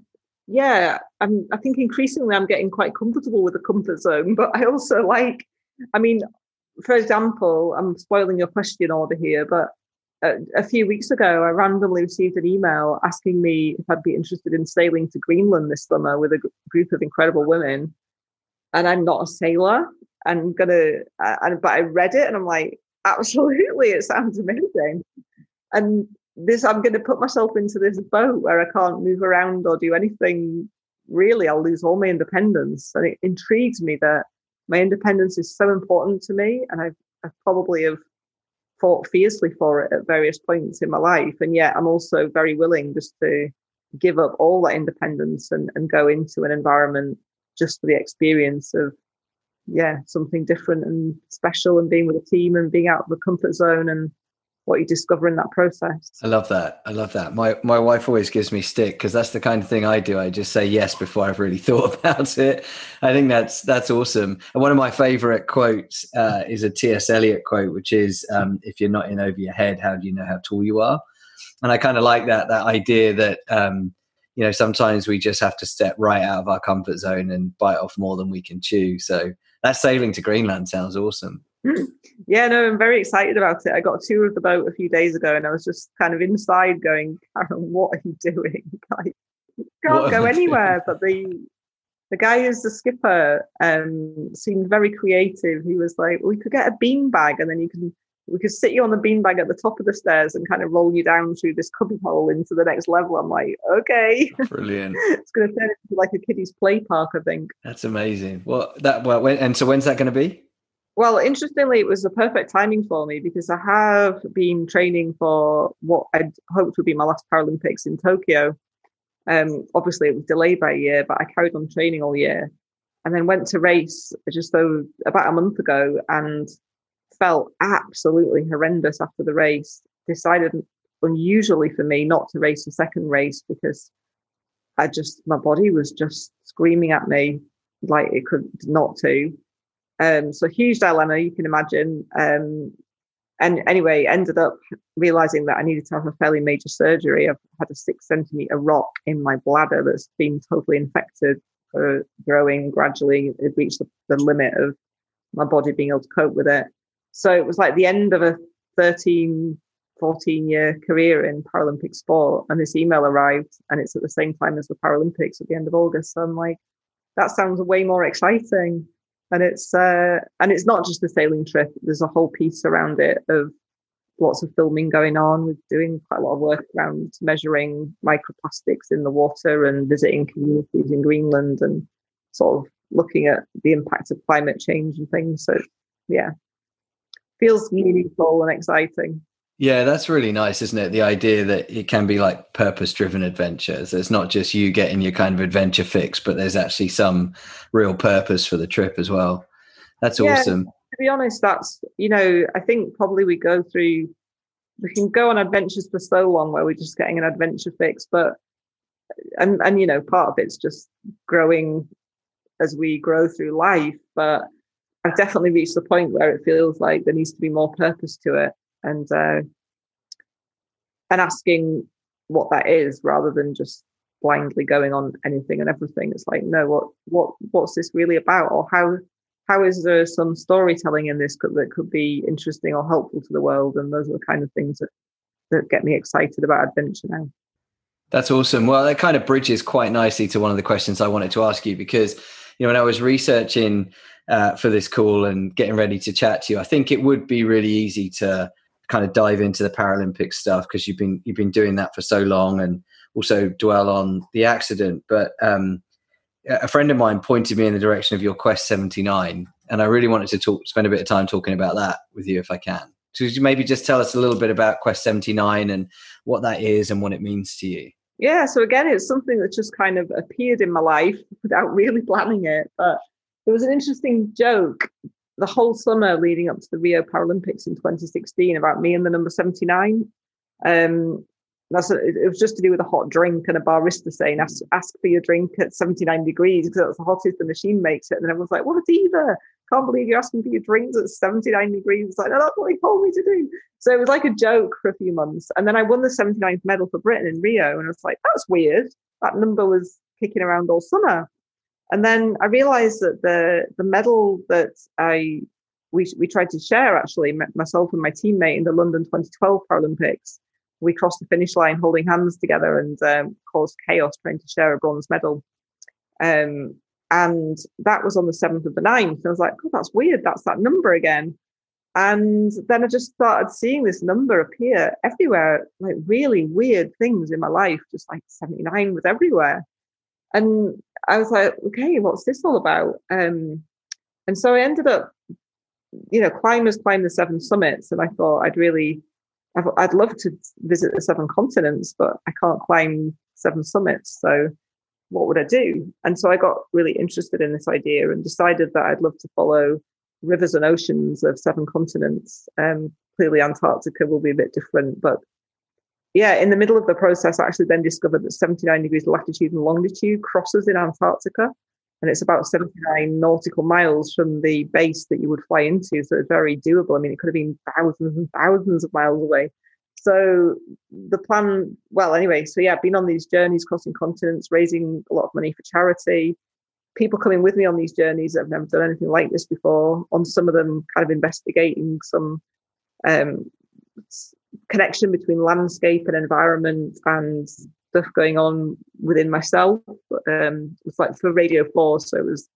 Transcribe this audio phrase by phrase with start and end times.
[0.47, 4.67] yeah, I'm, I think increasingly I'm getting quite comfortable with the comfort zone, but I
[4.67, 5.47] also like,
[5.95, 6.21] I mean,
[6.85, 9.69] for example, I'm spoiling your question order here, but
[10.23, 14.15] a, a few weeks ago, I randomly received an email asking me if I'd be
[14.15, 17.95] interested in sailing to Greenland this summer with a group of incredible women.
[18.73, 19.87] And I'm not a sailor.
[20.27, 25.03] I'm gonna, I, but I read it and I'm like, absolutely, it sounds amazing.
[25.73, 26.07] And
[26.37, 29.95] this I'm to put myself into this boat where I can't move around or do
[29.95, 30.69] anything
[31.11, 32.93] really I'll lose all my independence.
[32.95, 34.25] And it intrigues me that
[34.69, 37.99] my independence is so important to me, and I've, I've probably have
[38.81, 42.57] fought fiercely for it at various points in my life, and yet I'm also very
[42.57, 43.49] willing just to
[43.99, 47.19] give up all that independence and, and go into an environment
[47.59, 48.95] just for the experience of
[49.67, 53.17] yeah something different and special and being with a team and being out of the
[53.17, 54.11] comfort zone and
[54.71, 56.13] what you discover in that process.
[56.23, 56.83] I love that.
[56.87, 57.35] I love that.
[57.35, 60.19] My my wife always gives me stick because that's the kind of thing I do.
[60.19, 62.65] I just say yes before I've really thought about it.
[63.03, 64.39] I think that's that's awesome.
[64.55, 67.11] And one of my favorite quotes uh, is a T.S.
[67.11, 70.15] Eliot quote, which is, um, "If you're not in over your head, how do you
[70.15, 71.01] know how tall you are?"
[71.63, 73.93] And I kind of like that that idea that um,
[74.41, 77.57] you know sometimes we just have to step right out of our comfort zone and
[77.59, 78.99] bite off more than we can chew.
[78.99, 81.45] So that sailing to Greenland sounds awesome.
[81.63, 81.85] Hmm.
[82.27, 83.75] Yeah, no, I'm very excited about it.
[83.75, 85.91] I got a tour of the boat a few days ago, and I was just
[86.01, 88.63] kind of inside going, Karen, what are you doing?
[88.97, 89.15] Like,
[89.59, 90.83] you can't go anywhere.
[90.87, 91.47] But the
[92.11, 95.65] the guy who's the skipper um, seemed very creative.
[95.65, 97.95] He was like, we could get a bean bag, and then you can
[98.31, 100.63] we could sit you on the beanbag at the top of the stairs and kind
[100.63, 103.17] of roll you down through this cubby hole into the next level.
[103.17, 104.97] I'm like, okay, brilliant.
[104.99, 107.51] it's going to turn into like a kiddie's play park, I think.
[107.65, 108.43] That's amazing.
[108.45, 110.45] Well, that well, when, and so when's that going to be?
[110.97, 115.75] Well, interestingly, it was the perfect timing for me because I have been training for
[115.81, 118.57] what I'd hoped would be my last Paralympics in Tokyo.
[119.27, 122.51] Um, obviously, it was delayed by a year, but I carried on training all year,
[123.05, 126.49] and then went to race just though about a month ago, and
[127.19, 129.83] felt absolutely horrendous after the race.
[130.07, 130.53] Decided
[131.03, 133.91] unusually for me not to race the second race because
[134.79, 137.41] I just my body was just screaming at me
[137.83, 139.33] like it could not to.
[140.01, 142.07] Um, so huge dilemma, you can imagine.
[142.19, 142.73] Um,
[143.41, 144.59] and anyway, ended up
[144.97, 147.29] realizing that I needed to have a fairly major surgery.
[147.29, 151.41] I've had a six centimeter rock in my bladder that's been totally infected,
[151.75, 153.33] uh, growing gradually.
[153.39, 154.77] It reached the, the limit of
[155.33, 156.67] my body being able to cope with it.
[157.13, 158.37] So it was like the end of a
[158.77, 159.59] 13,
[159.99, 162.47] 14 year career in Paralympic sport.
[162.49, 165.55] And this email arrived, and it's at the same time as the Paralympics at the
[165.55, 166.15] end of August.
[166.15, 166.57] So I'm like,
[167.17, 168.87] that sounds way more exciting
[169.31, 171.73] and it's uh, and it's not just the sailing trip.
[171.83, 173.53] There's a whole piece around it of
[174.19, 175.47] lots of filming going on.
[175.47, 180.27] We're doing quite a lot of work around measuring microplastics in the water and visiting
[180.27, 181.87] communities in Greenland and
[182.33, 185.45] sort of looking at the impact of climate change and things.
[185.45, 185.57] So
[186.09, 186.31] yeah,
[187.41, 189.21] feels meaningful and exciting.
[189.59, 190.89] Yeah, that's really nice, isn't it?
[190.91, 193.93] The idea that it can be like purpose driven adventures.
[193.93, 197.35] It's not just you getting your kind of adventure fix, but there's actually some
[197.73, 199.45] real purpose for the trip as well.
[200.01, 200.65] That's yeah, awesome.
[200.65, 204.09] To be honest, that's, you know, I think probably we go through,
[204.81, 208.07] we can go on adventures for so long where we're just getting an adventure fix,
[208.11, 208.35] but,
[209.39, 210.89] and, and, you know, part of it's just
[211.29, 211.87] growing
[212.63, 213.97] as we grow through life.
[214.17, 214.45] But
[215.05, 218.17] I've definitely reached the point where it feels like there needs to be more purpose
[218.19, 219.41] to it and uh,
[221.11, 221.87] and asking
[222.29, 223.83] what that is rather than just
[224.23, 226.13] blindly going on anything and everything.
[226.13, 228.99] It's like, no, what what what's this really about, or how
[229.49, 233.41] how is there some storytelling in this that could be interesting or helpful to the
[233.41, 233.77] world?
[233.77, 234.91] And those are the kind of things that
[235.51, 237.29] that get me excited about adventure now.
[238.11, 238.67] That's awesome.
[238.67, 241.45] Well, that kind of bridges quite nicely to one of the questions I wanted to
[241.45, 242.21] ask you because
[242.61, 243.91] you know when I was researching
[244.29, 247.27] uh, for this call and getting ready to chat to you, I think it would
[247.27, 248.53] be really easy to
[248.89, 252.03] kind of dive into the Paralympic stuff because you've been you've been doing that for
[252.03, 252.83] so long and
[253.15, 255.03] also dwell on the accident.
[255.09, 255.83] But um,
[256.51, 259.87] a friend of mine pointed me in the direction of your Quest 79, and I
[259.87, 262.51] really wanted to talk, spend a bit of time talking about that with you if
[262.51, 262.93] I can.
[263.13, 265.91] So maybe just tell us a little bit about Quest 79 and
[266.25, 267.91] what that is and what it means to you?
[268.21, 272.03] Yeah, so again, it's something that just kind of appeared in my life without really
[272.03, 272.71] planning it.
[272.77, 272.99] But
[273.47, 274.91] there was an interesting joke
[275.39, 279.11] the whole summer leading up to the Rio Paralympics in 2016 about me and the
[279.11, 280.07] number 79.
[280.67, 281.25] Um,
[281.71, 284.61] that's it was just to do with a hot drink and a barista saying ask,
[284.73, 288.19] ask for your drink at 79 degrees because that's the hottest the machine makes it.
[288.21, 289.37] And everyone's like, what a diva.
[289.73, 292.09] Can't believe you're asking for your drinks at 79 degrees.
[292.09, 293.49] It's like, no, that's what he told me to do.
[293.79, 295.49] So it was like a joke for a few months.
[295.57, 297.79] And then I won the 79th medal for Britain in Rio.
[297.79, 298.89] And I was like, that's weird.
[299.23, 301.31] That number was kicking around all summer.
[301.93, 305.43] And then I realized that the the medal that I
[305.93, 310.39] we we tried to share actually myself and my teammate in the London 2012 Paralympics.
[310.81, 314.73] We crossed the finish line holding hands together and um, caused chaos trying to share
[314.73, 315.43] a bronze medal.
[316.23, 316.77] Um,
[317.11, 319.27] and that was on the 7th of the 9th.
[319.27, 320.23] I was like, oh, that's weird.
[320.23, 321.37] That's that number again.
[321.97, 327.41] And then I just started seeing this number appear everywhere, like really weird things in
[327.41, 329.67] my life, just like 79 was everywhere.
[330.33, 333.01] And I was like, okay, what's this all about?
[333.11, 333.65] Um,
[334.29, 335.11] and so I ended up,
[336.13, 339.03] you know, climbers climb the seven summits, and I thought I'd really,
[339.57, 344.19] i would love to visit the seven continents, but I can't climb seven summits.
[344.21, 344.49] So
[345.09, 345.93] what would I do?
[346.05, 349.29] And so I got really interested in this idea and decided that I'd love to
[349.35, 349.81] follow
[350.23, 352.49] rivers and oceans of seven continents.
[352.59, 355.19] Um, clearly, Antarctica will be a bit different, but
[356.15, 359.53] yeah, in the middle of the process, I actually then discovered that 79 degrees latitude
[359.53, 361.51] and longitude crosses in Antarctica.
[362.03, 366.03] And it's about 79 nautical miles from the base that you would fly into.
[366.03, 366.97] So it's very doable.
[366.97, 369.51] I mean, it could have been thousands and thousands of miles away.
[369.97, 370.55] So
[370.91, 375.15] the plan, well, anyway, so yeah, I've been on these journeys crossing continents, raising a
[375.15, 376.39] lot of money for charity.
[376.97, 380.07] People coming with me on these journeys have never done anything like this before.
[380.11, 382.41] On some of them, kind of investigating some
[383.07, 383.51] um,
[384.71, 387.47] connection between landscape and environment and
[387.91, 389.81] stuff going on within myself.
[390.29, 392.49] Um, it's like for Radio 4, so it was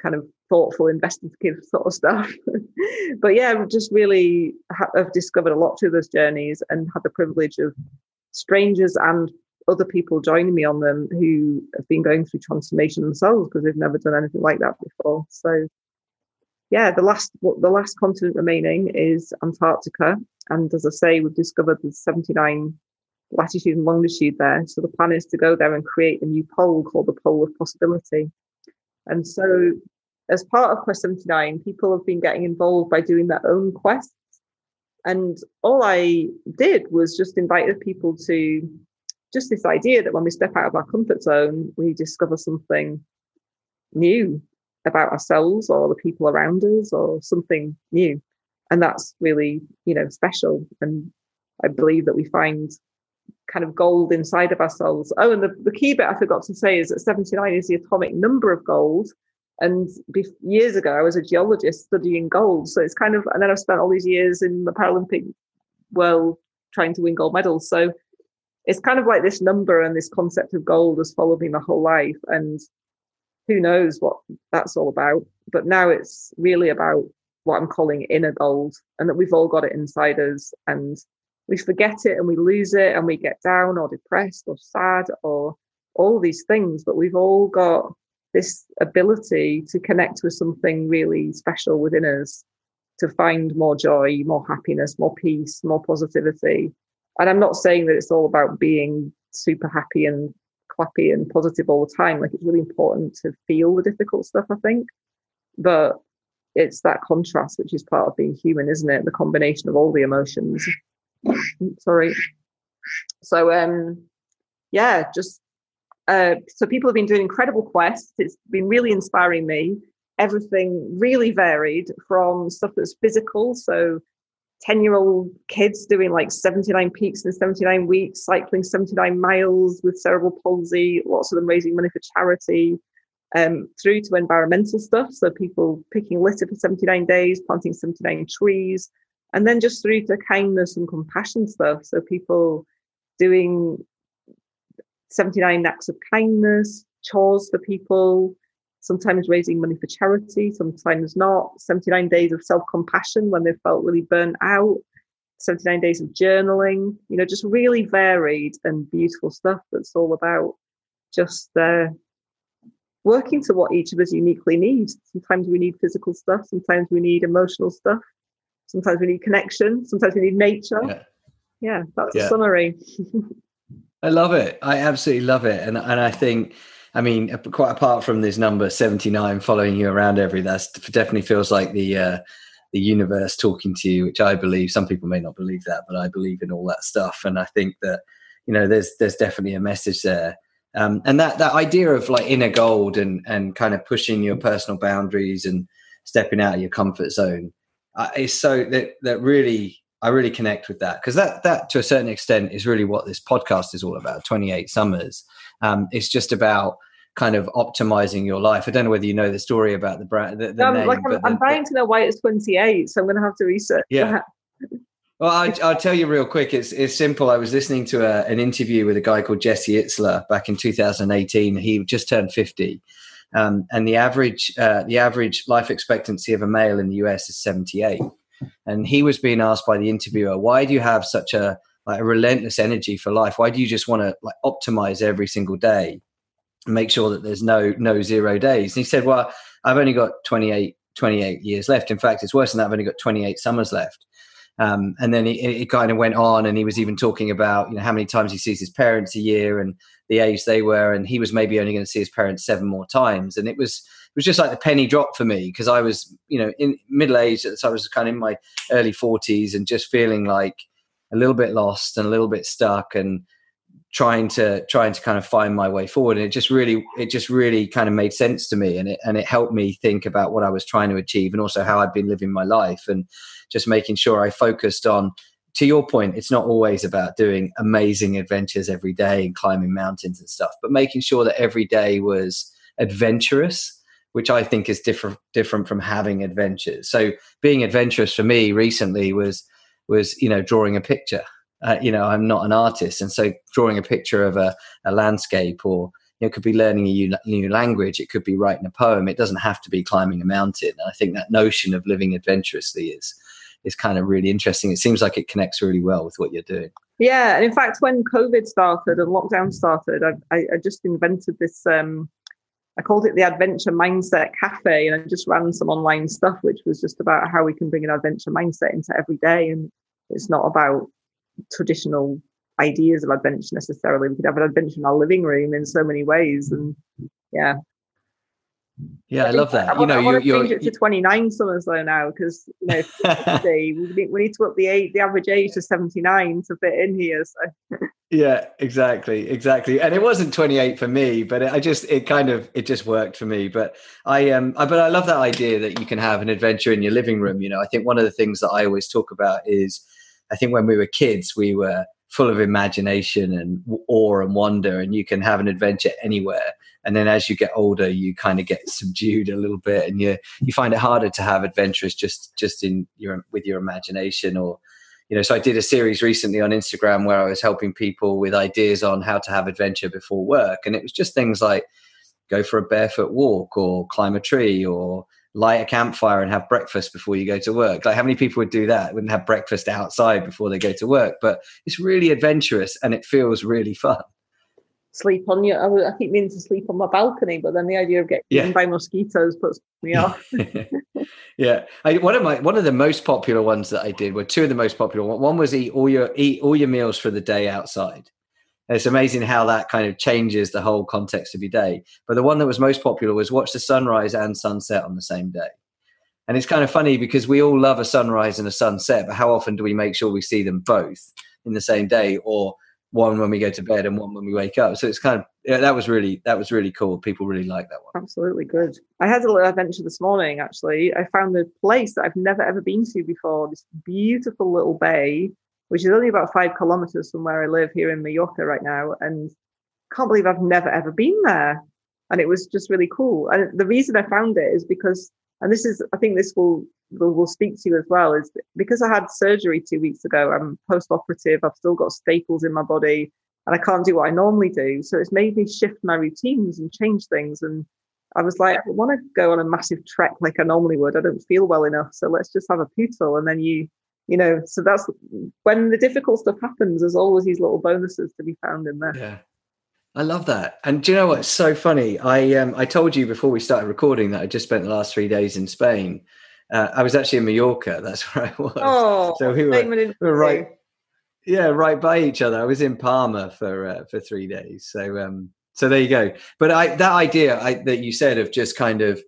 [0.00, 2.32] kind of thoughtful, investigative sort of stuff.
[3.20, 7.58] but yeah, just really have discovered a lot through those journeys and had the privilege
[7.58, 7.74] of
[8.32, 9.30] strangers and
[9.68, 13.76] other people joining me on them who have been going through transformation themselves because they've
[13.76, 15.24] never done anything like that before.
[15.28, 15.68] So
[16.70, 20.16] yeah, the last the last continent remaining is Antarctica,
[20.50, 22.74] and as I say, we've discovered the 79
[23.32, 24.64] latitude and longitude there.
[24.66, 27.44] So the plan is to go there and create a new pole called the Pole
[27.44, 28.30] of Possibility.
[29.06, 29.72] And so,
[30.30, 34.14] as part of Quest 79, people have been getting involved by doing their own quests.
[35.04, 38.68] And all I did was just invited people to
[39.32, 43.02] just this idea that when we step out of our comfort zone, we discover something
[43.94, 44.42] new
[44.86, 48.20] about ourselves or the people around us or something new.
[48.70, 50.66] And that's really, you know, special.
[50.80, 51.12] And
[51.64, 52.70] I believe that we find
[53.50, 55.12] kind of gold inside of ourselves.
[55.18, 57.76] Oh, and the, the key bit I forgot to say is that 79 is the
[57.76, 59.08] atomic number of gold.
[59.60, 62.68] And be- years ago, I was a geologist studying gold.
[62.68, 65.32] So it's kind of, and then I've spent all these years in the Paralympic
[65.92, 66.38] world
[66.72, 67.68] trying to win gold medals.
[67.68, 67.92] So
[68.64, 71.60] it's kind of like this number and this concept of gold has followed me my
[71.60, 72.16] whole life.
[72.28, 72.60] And
[73.48, 74.16] who knows what
[74.52, 75.26] that's all about.
[75.52, 77.04] But now it's really about
[77.44, 80.52] what I'm calling inner gold and that we've all got it inside us.
[80.66, 80.96] And
[81.50, 85.06] we forget it and we lose it and we get down or depressed or sad
[85.22, 85.56] or
[85.94, 86.84] all these things.
[86.84, 87.92] But we've all got
[88.32, 92.44] this ability to connect with something really special within us
[93.00, 96.72] to find more joy, more happiness, more peace, more positivity.
[97.18, 100.32] And I'm not saying that it's all about being super happy and
[100.70, 102.20] clappy and positive all the time.
[102.20, 104.86] Like it's really important to feel the difficult stuff, I think.
[105.58, 105.96] But
[106.54, 109.04] it's that contrast which is part of being human, isn't it?
[109.04, 110.64] The combination of all the emotions.
[111.78, 112.14] Sorry.
[113.22, 114.02] So um
[114.72, 115.40] yeah, just
[116.08, 118.12] uh so people have been doing incredible quests.
[118.18, 119.76] It's been really inspiring me.
[120.18, 124.00] Everything really varied from stuff that's physical, so
[124.62, 129.98] 10 year old kids doing like 79 peaks in 79 weeks, cycling 79 miles with
[129.98, 132.78] cerebral palsy, lots of them raising money for charity,
[133.36, 135.08] um, through to environmental stuff.
[135.12, 138.90] So people picking litter for 79 days, planting 79 trees,
[139.32, 141.84] and then just through to kindness and compassion stuff.
[141.84, 142.66] So people
[143.18, 143.84] doing
[145.10, 148.34] 79 acts of kindness, chores for people,
[148.80, 151.60] sometimes raising money for charity, sometimes not.
[151.60, 154.78] 79 days of self compassion when they felt really burnt out,
[155.38, 160.54] 79 days of journaling, you know, just really varied and beautiful stuff that's all about
[161.14, 161.86] just uh,
[163.04, 164.96] working to what each of us uniquely needs.
[165.12, 168.00] Sometimes we need physical stuff, sometimes we need emotional stuff,
[168.70, 170.80] sometimes we need connection, sometimes we need nature.
[170.86, 171.02] Yeah,
[171.60, 172.26] yeah that's yeah.
[172.26, 172.76] a summary.
[174.02, 174.58] I love it.
[174.62, 175.66] I absolutely love it.
[175.66, 176.54] And and I think
[176.94, 181.22] I mean, quite apart from this number seventy nine following you around every, that definitely
[181.22, 182.18] feels like the uh,
[182.72, 184.70] the universe talking to you, which I believe.
[184.70, 187.44] Some people may not believe that, but I believe in all that stuff, and I
[187.44, 188.00] think that
[188.46, 190.36] you know, there's there's definitely a message there.
[190.74, 194.36] Um, and that that idea of like inner gold and and kind of pushing your
[194.36, 195.68] personal boundaries and
[196.04, 197.52] stepping out of your comfort zone
[197.96, 201.78] uh, is so that that really I really connect with that because that that to
[201.78, 204.24] a certain extent is really what this podcast is all about.
[204.24, 205.24] Twenty eight summers.
[205.62, 206.76] Um, it's just about
[207.16, 208.64] kind of optimizing your life.
[208.66, 210.40] I don't know whether you know the story about the brand.
[210.40, 213.06] The, the um, name, like I'm, I'm dying to know why it's 28, so I'm
[213.06, 213.84] going to have to research.
[213.90, 214.20] Yeah.
[215.18, 216.54] Well, I, will tell you real quick.
[216.54, 217.28] It's it's simple.
[217.28, 220.56] I was listening to a, an interview with a guy called Jesse Itzler back in
[220.56, 221.56] 2018.
[221.56, 222.80] He just turned 50,
[223.34, 227.28] um, and the average uh, the average life expectancy of a male in the US
[227.28, 228.00] is 78.
[228.66, 232.00] And he was being asked by the interviewer, "Why do you have such a like
[232.00, 233.38] a relentless energy for life?
[233.38, 236.00] Why do you just want to like optimize every single day?"
[236.66, 238.76] make sure that there's no no zero days.
[238.76, 239.32] And he said, "Well,
[239.64, 241.90] I've only got 28, 28 years left.
[241.90, 242.66] In fact, it's worse than that.
[242.66, 244.04] I've only got 28 summers left."
[244.58, 247.76] Um, and then it, kind of went on, and he was even talking about you
[247.76, 249.74] know how many times he sees his parents a year and
[250.10, 252.66] the age they were, and he was maybe only going to see his parents seven
[252.66, 253.38] more times.
[253.38, 256.14] And it was it was just like the penny dropped for me because I was
[256.28, 258.36] you know in middle age, so I was kind of in my
[258.72, 260.56] early forties and just feeling like
[261.12, 263.22] a little bit lost and a little bit stuck and
[263.92, 267.10] trying to trying to kind of find my way forward and it just really it
[267.10, 270.06] just really kind of made sense to me and it and it helped me think
[270.06, 272.84] about what I was trying to achieve and also how I'd been living my life
[272.86, 273.04] and
[273.50, 275.10] just making sure I focused on
[275.54, 280.20] to your point it's not always about doing amazing adventures every day and climbing mountains
[280.20, 283.76] and stuff but making sure that every day was adventurous
[284.12, 289.12] which I think is different different from having adventures so being adventurous for me recently
[289.12, 289.44] was
[289.88, 291.24] was you know drawing a picture
[291.62, 294.92] uh, you know, I'm not an artist, and so drawing a picture of a, a
[294.92, 298.00] landscape or you know, it could be learning a new language.
[298.00, 299.08] It could be writing a poem.
[299.08, 300.70] It doesn't have to be climbing a mountain.
[300.70, 303.14] And I think that notion of living adventurously is
[303.64, 304.70] is kind of really interesting.
[304.72, 306.70] It seems like it connects really well with what you're doing.
[306.98, 311.64] Yeah, and in fact, when COVID started and lockdown started, I, I, just invented this.
[311.66, 312.10] Um,
[312.78, 316.60] I called it the Adventure Mindset Cafe, and I just ran some online stuff, which
[316.66, 319.48] was just about how we can bring an adventure mindset into every day.
[319.48, 319.70] And
[320.10, 320.88] it's not about
[321.52, 322.20] traditional
[322.60, 324.10] ideas of adventure necessarily.
[324.10, 326.76] We could have an adventure in our living room in so many ways, and
[327.32, 327.56] yeah.
[329.08, 329.76] Yeah, I, I love that.
[329.76, 332.48] I, you know, I want you, to change it to 29 summers though now because
[332.60, 332.82] you know
[333.44, 336.74] we need, we need to up the age, the average age to 79 to fit
[336.78, 337.24] in here.
[337.24, 337.78] So
[338.10, 339.80] yeah, exactly, exactly.
[339.80, 342.86] And it wasn't 28 for me, but it, I just it kind of it just
[342.86, 343.48] worked for me.
[343.48, 346.72] But I um, I, but I love that idea that you can have an adventure
[346.72, 347.40] in your living room.
[347.40, 349.84] You know, I think one of the things that I always talk about is
[350.32, 354.80] I think when we were kids, we were full of imagination and awe and wonder,
[354.80, 356.52] and you can have an adventure anywhere.
[356.84, 360.00] And then as you get older, you kind of get subdued a little bit, and
[360.00, 364.36] you you find it harder to have adventures just just in your with your imagination
[364.36, 364.58] or
[365.08, 368.18] you know so i did a series recently on instagram where i was helping people
[368.18, 371.64] with ideas on how to have adventure before work and it was just things like
[372.30, 376.48] go for a barefoot walk or climb a tree or light a campfire and have
[376.48, 377.84] breakfast before you go to work.
[377.84, 378.94] Like how many people would do that?
[378.94, 381.16] Wouldn't have breakfast outside before they go to work.
[381.20, 384.02] But it's really adventurous and it feels really fun.
[384.92, 385.86] Sleep on your.
[385.86, 388.42] I, keep meaning to sleep on my balcony, but then the idea of getting yeah.
[388.42, 390.28] eaten by mosquitoes puts me off.
[391.38, 394.24] yeah, I, one of my one of the most popular ones that I did were
[394.24, 395.06] two of the most popular.
[395.16, 398.10] One was eat all your eat all your meals for the day outside,
[398.76, 401.82] it's amazing how that kind of changes the whole context of your day.
[402.06, 405.02] But the one that was most popular was watch the sunrise and sunset on the
[405.02, 405.48] same day.
[406.28, 409.16] And it's kind of funny because we all love a sunrise and a sunset, but
[409.16, 411.12] how often do we make sure we see them both
[411.44, 412.54] in the same day or
[412.92, 414.76] one when we go to bed and one when we wake up?
[414.76, 416.98] So it's kind of yeah, that was really that was really cool.
[416.98, 418.00] People really like that one.
[418.00, 418.78] Absolutely good.
[419.00, 420.94] I had a little adventure this morning actually.
[420.94, 425.32] I found a place that I've never ever been to before, this beautiful little bay
[425.70, 428.94] which is only about five kilometers from where I live here in Mallorca right now.
[429.00, 429.30] And
[429.94, 431.62] can't believe I've never ever been there.
[432.10, 433.28] And it was just really cool.
[433.30, 436.64] And the reason I found it is because, and this is, I think this will,
[436.90, 440.32] will, will speak to you as well, is because I had surgery two weeks ago.
[440.32, 441.40] I'm post operative.
[441.44, 443.12] I've still got staples in my body
[443.46, 444.82] and I can't do what I normally do.
[444.82, 447.42] So it's made me shift my routines and change things.
[447.42, 447.64] And
[448.16, 450.96] I was like, I want to go on a massive trek like I normally would.
[450.96, 451.90] I don't feel well enough.
[451.92, 453.18] So let's just have a poodle.
[453.18, 453.68] And then you
[454.10, 454.86] you know so that's
[455.44, 458.96] when the difficult stuff happens there's always these little bonuses to be found in there
[458.96, 459.18] yeah
[459.94, 460.60] I love that.
[460.62, 461.98] And do you know what's so funny?
[461.98, 464.94] I um, I told you before we started recording that I just spent the last
[464.94, 466.02] three days in Spain.
[466.52, 467.80] Uh, I was actually in Mallorca.
[467.84, 468.52] That's where I was.
[468.56, 470.48] Oh, so we were, we were right,
[471.26, 472.40] yeah, right by each other.
[472.40, 474.68] I was in Palma for uh, for three days.
[474.70, 476.12] So um, so there you go.
[476.38, 479.02] But I that idea I, that you said of just kind of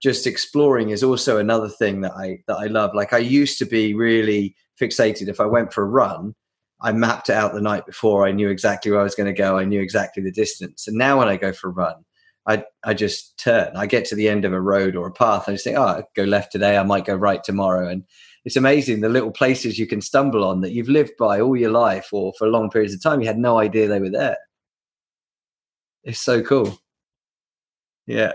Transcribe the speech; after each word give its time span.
just 0.00 0.26
exploring 0.26 0.90
is 0.90 1.02
also 1.02 1.38
another 1.38 1.68
thing 1.68 2.02
that 2.02 2.12
I 2.12 2.38
that 2.46 2.56
I 2.56 2.66
love. 2.66 2.94
Like 2.94 3.12
I 3.12 3.18
used 3.18 3.58
to 3.58 3.64
be 3.66 3.94
really 3.94 4.54
fixated. 4.80 5.28
If 5.28 5.40
I 5.40 5.46
went 5.46 5.72
for 5.72 5.82
a 5.82 5.88
run, 5.88 6.34
I 6.80 6.92
mapped 6.92 7.28
it 7.28 7.34
out 7.34 7.52
the 7.52 7.60
night 7.60 7.86
before. 7.86 8.26
I 8.26 8.32
knew 8.32 8.48
exactly 8.48 8.90
where 8.90 9.00
I 9.00 9.04
was 9.04 9.14
going 9.14 9.32
to 9.32 9.32
go. 9.32 9.58
I 9.58 9.64
knew 9.64 9.80
exactly 9.80 10.22
the 10.22 10.30
distance. 10.30 10.86
And 10.86 10.96
now 10.96 11.18
when 11.18 11.28
I 11.28 11.36
go 11.36 11.52
for 11.52 11.68
a 11.68 11.72
run, 11.72 12.04
I 12.46 12.64
I 12.84 12.94
just 12.94 13.38
turn. 13.38 13.76
I 13.76 13.86
get 13.86 14.04
to 14.06 14.14
the 14.14 14.28
end 14.28 14.44
of 14.44 14.52
a 14.52 14.60
road 14.60 14.94
or 14.94 15.08
a 15.08 15.12
path. 15.12 15.48
I 15.48 15.52
just 15.52 15.64
think, 15.64 15.76
oh, 15.76 15.82
I 15.82 16.02
go 16.14 16.24
left 16.24 16.52
today. 16.52 16.76
I 16.76 16.82
might 16.84 17.04
go 17.04 17.14
right 17.14 17.42
tomorrow. 17.42 17.88
And 17.88 18.04
it's 18.44 18.56
amazing 18.56 19.00
the 19.00 19.08
little 19.08 19.32
places 19.32 19.78
you 19.78 19.86
can 19.86 20.00
stumble 20.00 20.44
on 20.44 20.60
that 20.60 20.72
you've 20.72 20.88
lived 20.88 21.12
by 21.18 21.40
all 21.40 21.56
your 21.56 21.72
life 21.72 22.08
or 22.12 22.32
for 22.38 22.48
long 22.48 22.70
periods 22.70 22.94
of 22.94 23.02
time. 23.02 23.20
You 23.20 23.26
had 23.26 23.38
no 23.38 23.58
idea 23.58 23.88
they 23.88 24.00
were 24.00 24.10
there. 24.10 24.38
It's 26.04 26.20
so 26.20 26.40
cool. 26.42 26.78
Yeah. 28.06 28.32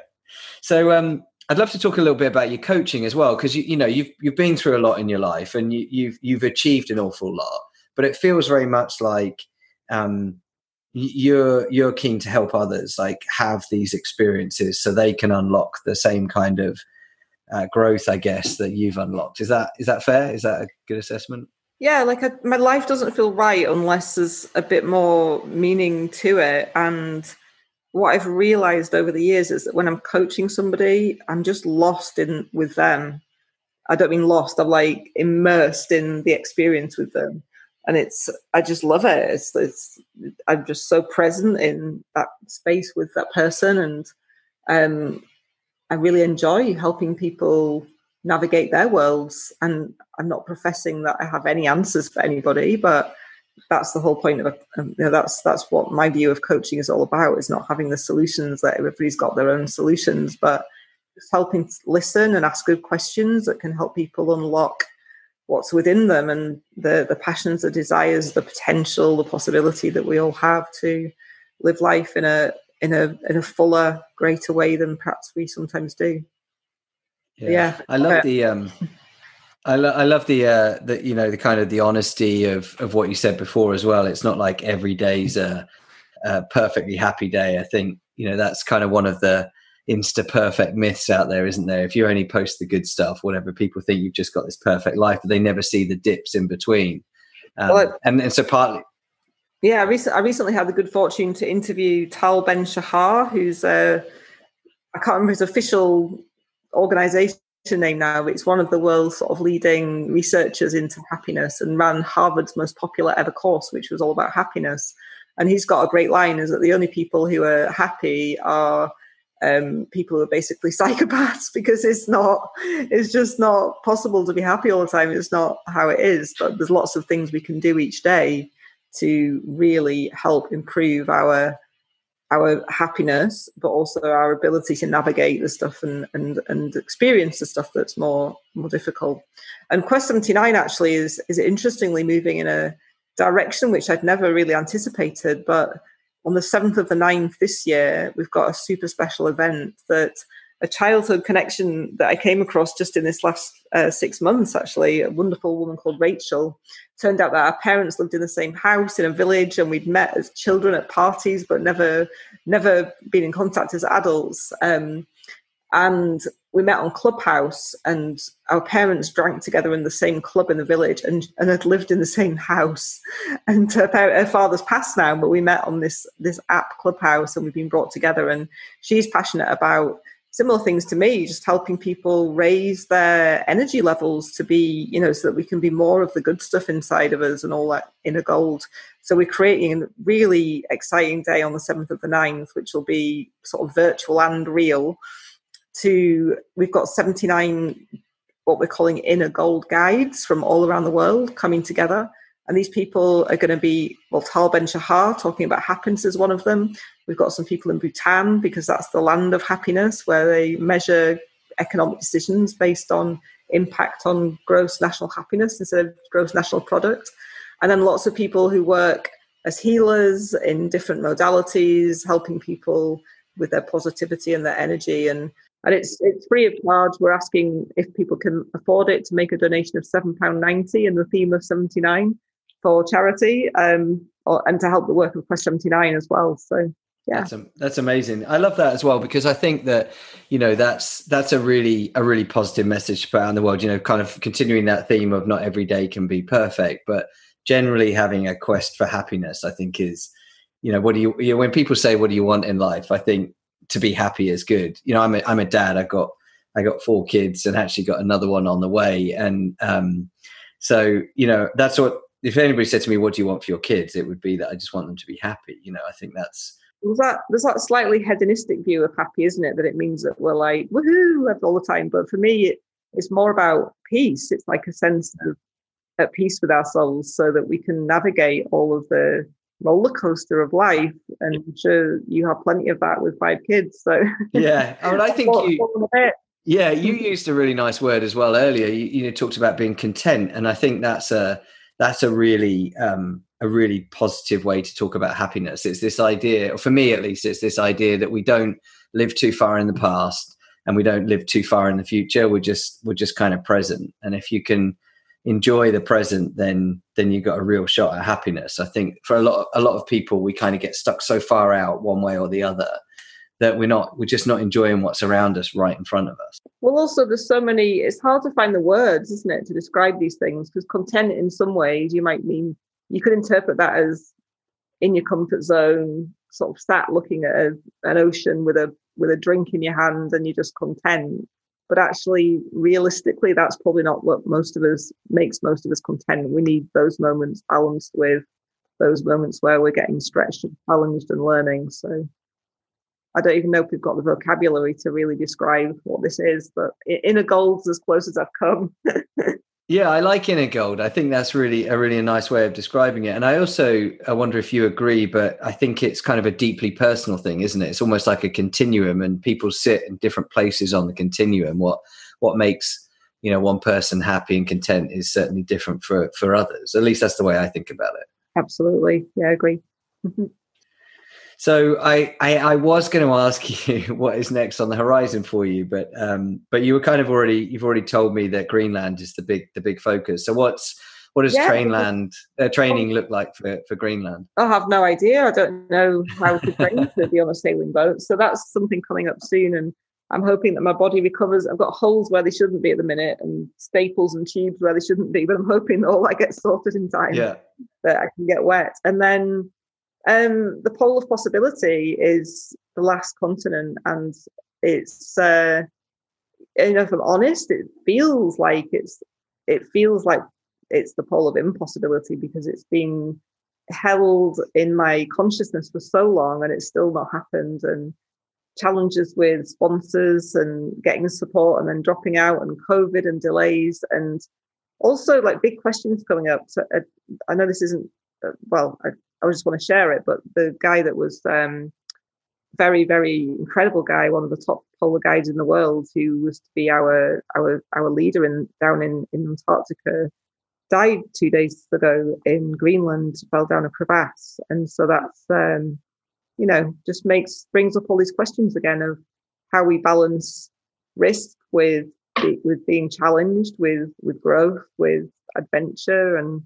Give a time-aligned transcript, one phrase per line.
[0.62, 3.56] So um, I'd love to talk a little bit about your coaching as well, because
[3.56, 6.18] you, you know you've you've been through a lot in your life and you, you've
[6.22, 7.62] you've achieved an awful lot,
[7.96, 9.44] but it feels very much like
[9.92, 10.40] um,
[10.94, 15.96] you're you're keen to help others like have these experiences so they can unlock the
[15.96, 16.80] same kind of
[17.52, 19.42] uh, growth, I guess, that you've unlocked.
[19.42, 20.34] Is that is that fair?
[20.34, 21.50] Is that a good assessment?
[21.80, 26.72] Yeah, like my life doesn't feel right unless there's a bit more meaning to it,
[26.76, 27.26] and
[27.94, 32.18] what I've realized over the years is that when I'm coaching somebody, I'm just lost
[32.18, 33.22] in with them.
[33.88, 37.44] I don't mean lost, I'm like immersed in the experience with them.
[37.86, 39.30] And it's, I just love it.
[39.30, 40.00] It's, it's
[40.48, 43.78] I'm just so present in that space with that person.
[43.78, 44.08] And
[44.70, 45.24] um,
[45.92, 47.86] I really enjoy helping people
[48.24, 49.54] navigate their worlds.
[49.62, 53.16] And I'm not professing that I have any answers for anybody, but
[53.70, 56.42] that's the whole point of a, um, you know, that's that's what my view of
[56.42, 60.36] coaching is all about is not having the solutions that everybody's got their own solutions
[60.36, 60.66] but
[61.16, 64.84] just helping listen and ask good questions that can help people unlock
[65.48, 70.18] what's within them and the the passions the desires the potential the possibility that we
[70.18, 71.12] all have to
[71.62, 72.52] live life in a
[72.82, 76.22] in a in a fuller greater way than perhaps we sometimes do
[77.38, 77.82] yeah, yeah.
[77.90, 78.72] i love the um
[79.66, 82.76] I, lo- I love the uh, the you know the kind of the honesty of
[82.80, 84.06] of what you said before as well.
[84.06, 85.68] It's not like every day's a,
[86.26, 87.60] a perfectly happy day.
[87.60, 89.50] I think you know that's kind of one of the
[89.90, 91.86] insta perfect myths out there, isn't there?
[91.86, 94.98] If you only post the good stuff, whatever, people think you've just got this perfect
[94.98, 97.04] life, but they never see the dips in between.
[97.58, 98.82] Um, well, and, and so partly,
[99.62, 103.64] yeah, I, rec- I, recently had the good fortune to interview Tal Ben Shahar, who's
[103.64, 104.02] uh,
[104.94, 106.20] I can't remember his official
[106.74, 107.38] organization
[107.72, 108.28] name now.
[108.28, 112.76] It's one of the world's sort of leading researchers into happiness and ran Harvard's most
[112.76, 114.94] popular ever course, which was all about happiness.
[115.38, 118.92] And he's got a great line: is that the only people who are happy are
[119.42, 124.42] um, people who are basically psychopaths because it's not, it's just not possible to be
[124.42, 125.12] happy all the time.
[125.12, 126.36] It's not how it is.
[126.38, 128.52] But there's lots of things we can do each day
[128.98, 131.58] to really help improve our
[132.32, 137.46] our happiness, but also our ability to navigate the stuff and and and experience the
[137.46, 139.22] stuff that's more more difficult.
[139.70, 142.76] And Quest 79 actually is is interestingly moving in a
[143.18, 145.46] direction which I'd never really anticipated.
[145.46, 145.70] But
[146.26, 150.16] on the 7th of the 9th this year, we've got a super special event that
[150.64, 155.02] a childhood connection that I came across just in this last uh, six months, actually.
[155.02, 156.58] A wonderful woman called Rachel.
[157.02, 159.88] Turned out that our parents lived in the same house in a village, and we'd
[159.88, 162.08] met as children at parties, but never,
[162.46, 164.54] never been in contact as adults.
[164.62, 165.06] Um,
[165.74, 166.22] and
[166.54, 170.66] we met on Clubhouse, and our parents drank together in the same club in the
[170.66, 173.02] village, and, and had lived in the same house.
[173.48, 177.44] And her, her father's passed now, but we met on this this app Clubhouse, and
[177.44, 178.30] we've been brought together.
[178.30, 178.48] And
[178.82, 180.00] she's passionate about
[180.34, 185.14] similar things to me, just helping people raise their energy levels to be, you know,
[185.14, 187.70] so that we can be more of the good stuff inside of us and all
[187.70, 188.66] that inner gold.
[189.04, 192.84] So we're creating a really exciting day on the 7th of the 9th, which will
[192.84, 194.98] be sort of virtual and real.
[195.82, 197.88] To we've got 79
[198.46, 202.10] what we're calling inner gold guides from all around the world coming together
[202.48, 206.18] and these people are going to be, well, Tal Ben Shahar talking about happiness is
[206.18, 206.76] one of them.
[207.08, 211.20] We've got some people in Bhutan because that's the land of happiness where they measure
[211.60, 217.10] economic decisions based on impact on gross national happiness instead of gross national product.
[217.62, 219.10] And then lots of people who work
[219.46, 223.02] as healers in different modalities, helping people
[223.38, 225.08] with their positivity and their energy.
[225.08, 225.32] And
[225.66, 226.94] and it's it's free of charge.
[227.00, 230.86] We're asking if people can afford it to make a donation of seven pound ninety
[230.86, 232.18] in the theme of seventy nine
[232.64, 236.38] for charity um, or, and to help the work of Quest 79 as well.
[236.38, 236.74] So
[237.08, 239.92] yeah that's, that's amazing i love that as well because i think that
[240.30, 243.42] you know that's that's a really a really positive message to put out in the
[243.42, 246.84] world you know kind of continuing that theme of not every day can be perfect
[246.88, 247.08] but
[247.46, 250.10] generally having a quest for happiness i think is
[250.62, 252.58] you know what do you, you know, when people say what do you want in
[252.58, 253.34] life i think
[253.70, 256.10] to be happy is good you know i'm a, I'm a dad i've got
[256.56, 260.10] i got four kids and actually got another one on the way and um
[260.60, 263.52] so you know that's what if anybody said to me, "What do you want for
[263.52, 265.60] your kids?" it would be that I just want them to be happy.
[265.62, 269.44] You know, I think that's there's that there's that slightly hedonistic view of happy, isn't
[269.44, 269.56] it?
[269.56, 271.90] That it means that we're like woohoo all the time.
[271.90, 272.60] But for me, it,
[272.94, 274.32] it's more about peace.
[274.32, 275.38] It's like a sense of
[276.00, 279.30] at peace with ourselves, so that we can navigate all of the
[279.62, 280.92] roller coaster of life.
[281.22, 283.80] And I'm sure you have plenty of that with five kids.
[283.82, 284.02] So
[284.34, 285.90] yeah, I mean, I think you.
[286.46, 288.68] Yeah, you used a really nice word as well earlier.
[288.68, 291.42] You, you talked about being content, and I think that's a
[291.80, 295.66] that's a really um, a really positive way to talk about happiness.
[295.66, 298.58] It's this idea, for me at least, it's this idea that we don't
[298.94, 302.30] live too far in the past and we don't live too far in the future.
[302.30, 303.94] We're just we're just kind of present.
[304.02, 304.78] And if you can
[305.26, 308.62] enjoy the present, then then you got a real shot at happiness.
[308.62, 311.20] I think for a lot a lot of people, we kind of get stuck so
[311.20, 312.70] far out one way or the other
[313.42, 316.40] that we're not we're just not enjoying what's around us right in front of us
[316.62, 320.00] well also there's so many it's hard to find the words isn't it to describe
[320.00, 322.56] these things because content in some ways you might mean
[322.90, 324.12] you could interpret that as
[324.82, 327.52] in your comfort zone, sort of sat looking at a,
[327.84, 331.28] an ocean with a with a drink in your hand and you're just content.
[331.70, 336.30] But actually, realistically, that's probably not what most of us makes most of us content.
[336.30, 338.24] We need those moments balanced with
[338.80, 341.70] those moments where we're getting stretched and challenged and learning.
[341.70, 342.08] So
[343.16, 346.52] I don't even know if we've got the vocabulary to really describe what this is,
[346.56, 348.76] but inner gold's as close as I've come.
[349.70, 350.82] yeah, I like inner gold.
[350.82, 353.16] I think that's really a really a nice way of describing it.
[353.16, 356.32] And I also I wonder if you agree, but I think it's kind of a
[356.32, 357.70] deeply personal thing, isn't it?
[357.70, 361.60] It's almost like a continuum, and people sit in different places on the continuum.
[361.60, 361.80] What
[362.20, 362.88] what makes
[363.22, 366.76] you know one person happy and content is certainly different for for others.
[366.76, 368.08] At least that's the way I think about it.
[368.38, 369.60] Absolutely, yeah, I agree.
[370.06, 370.26] Mm-hmm.
[371.44, 375.24] So I, I, I was going to ask you what is next on the horizon
[375.24, 378.48] for you, but um, but you were kind of already you've already told me that
[378.48, 380.26] Greenland is the big the big focus.
[380.26, 380.80] So what's
[381.12, 384.26] what does yeah, Trainland uh, training look like for, for Greenland?
[384.38, 385.26] I have no idea.
[385.26, 388.02] I don't know how to train to be on a sailing boat.
[388.02, 389.74] So that's something coming up soon, and
[390.12, 391.46] I'm hoping that my body recovers.
[391.46, 394.74] I've got holes where they shouldn't be at the minute, and staples and tubes where
[394.74, 395.26] they shouldn't be.
[395.26, 397.16] But I'm hoping that all that gets sorted in time.
[397.16, 397.36] Yeah.
[397.84, 399.52] That I can get wet, and then
[400.08, 404.14] um, the pole of possibility is the last continent, and
[404.62, 405.64] it's uh,
[406.58, 409.02] know, if I'm honest, it feels like it's
[409.48, 410.22] it feels like
[410.70, 413.20] it's the pole of impossibility because it's been
[413.70, 417.94] held in my consciousness for so long and it's still not happened and
[418.58, 424.22] challenges with sponsors and getting support and then dropping out and covid and delays and
[424.80, 426.42] also like big questions coming up.
[426.48, 426.82] So uh,
[427.30, 427.90] i know this isn't
[428.26, 428.90] uh, well I,
[429.24, 430.04] I just want to share it.
[430.06, 431.72] But the guy that was um,
[432.58, 436.40] very, very incredible guy, one of the top polar guides in the world, who was
[436.40, 440.10] to be our our our leader in down in, in Antarctica,
[440.70, 445.80] died two days ago in Greenland, fell down a crevasse, and so that's um,
[446.38, 448.98] you know just makes brings up all these questions again of
[449.52, 450.50] how we balance
[450.96, 451.88] risk with
[452.44, 456.42] with being challenged, with with growth, with adventure, and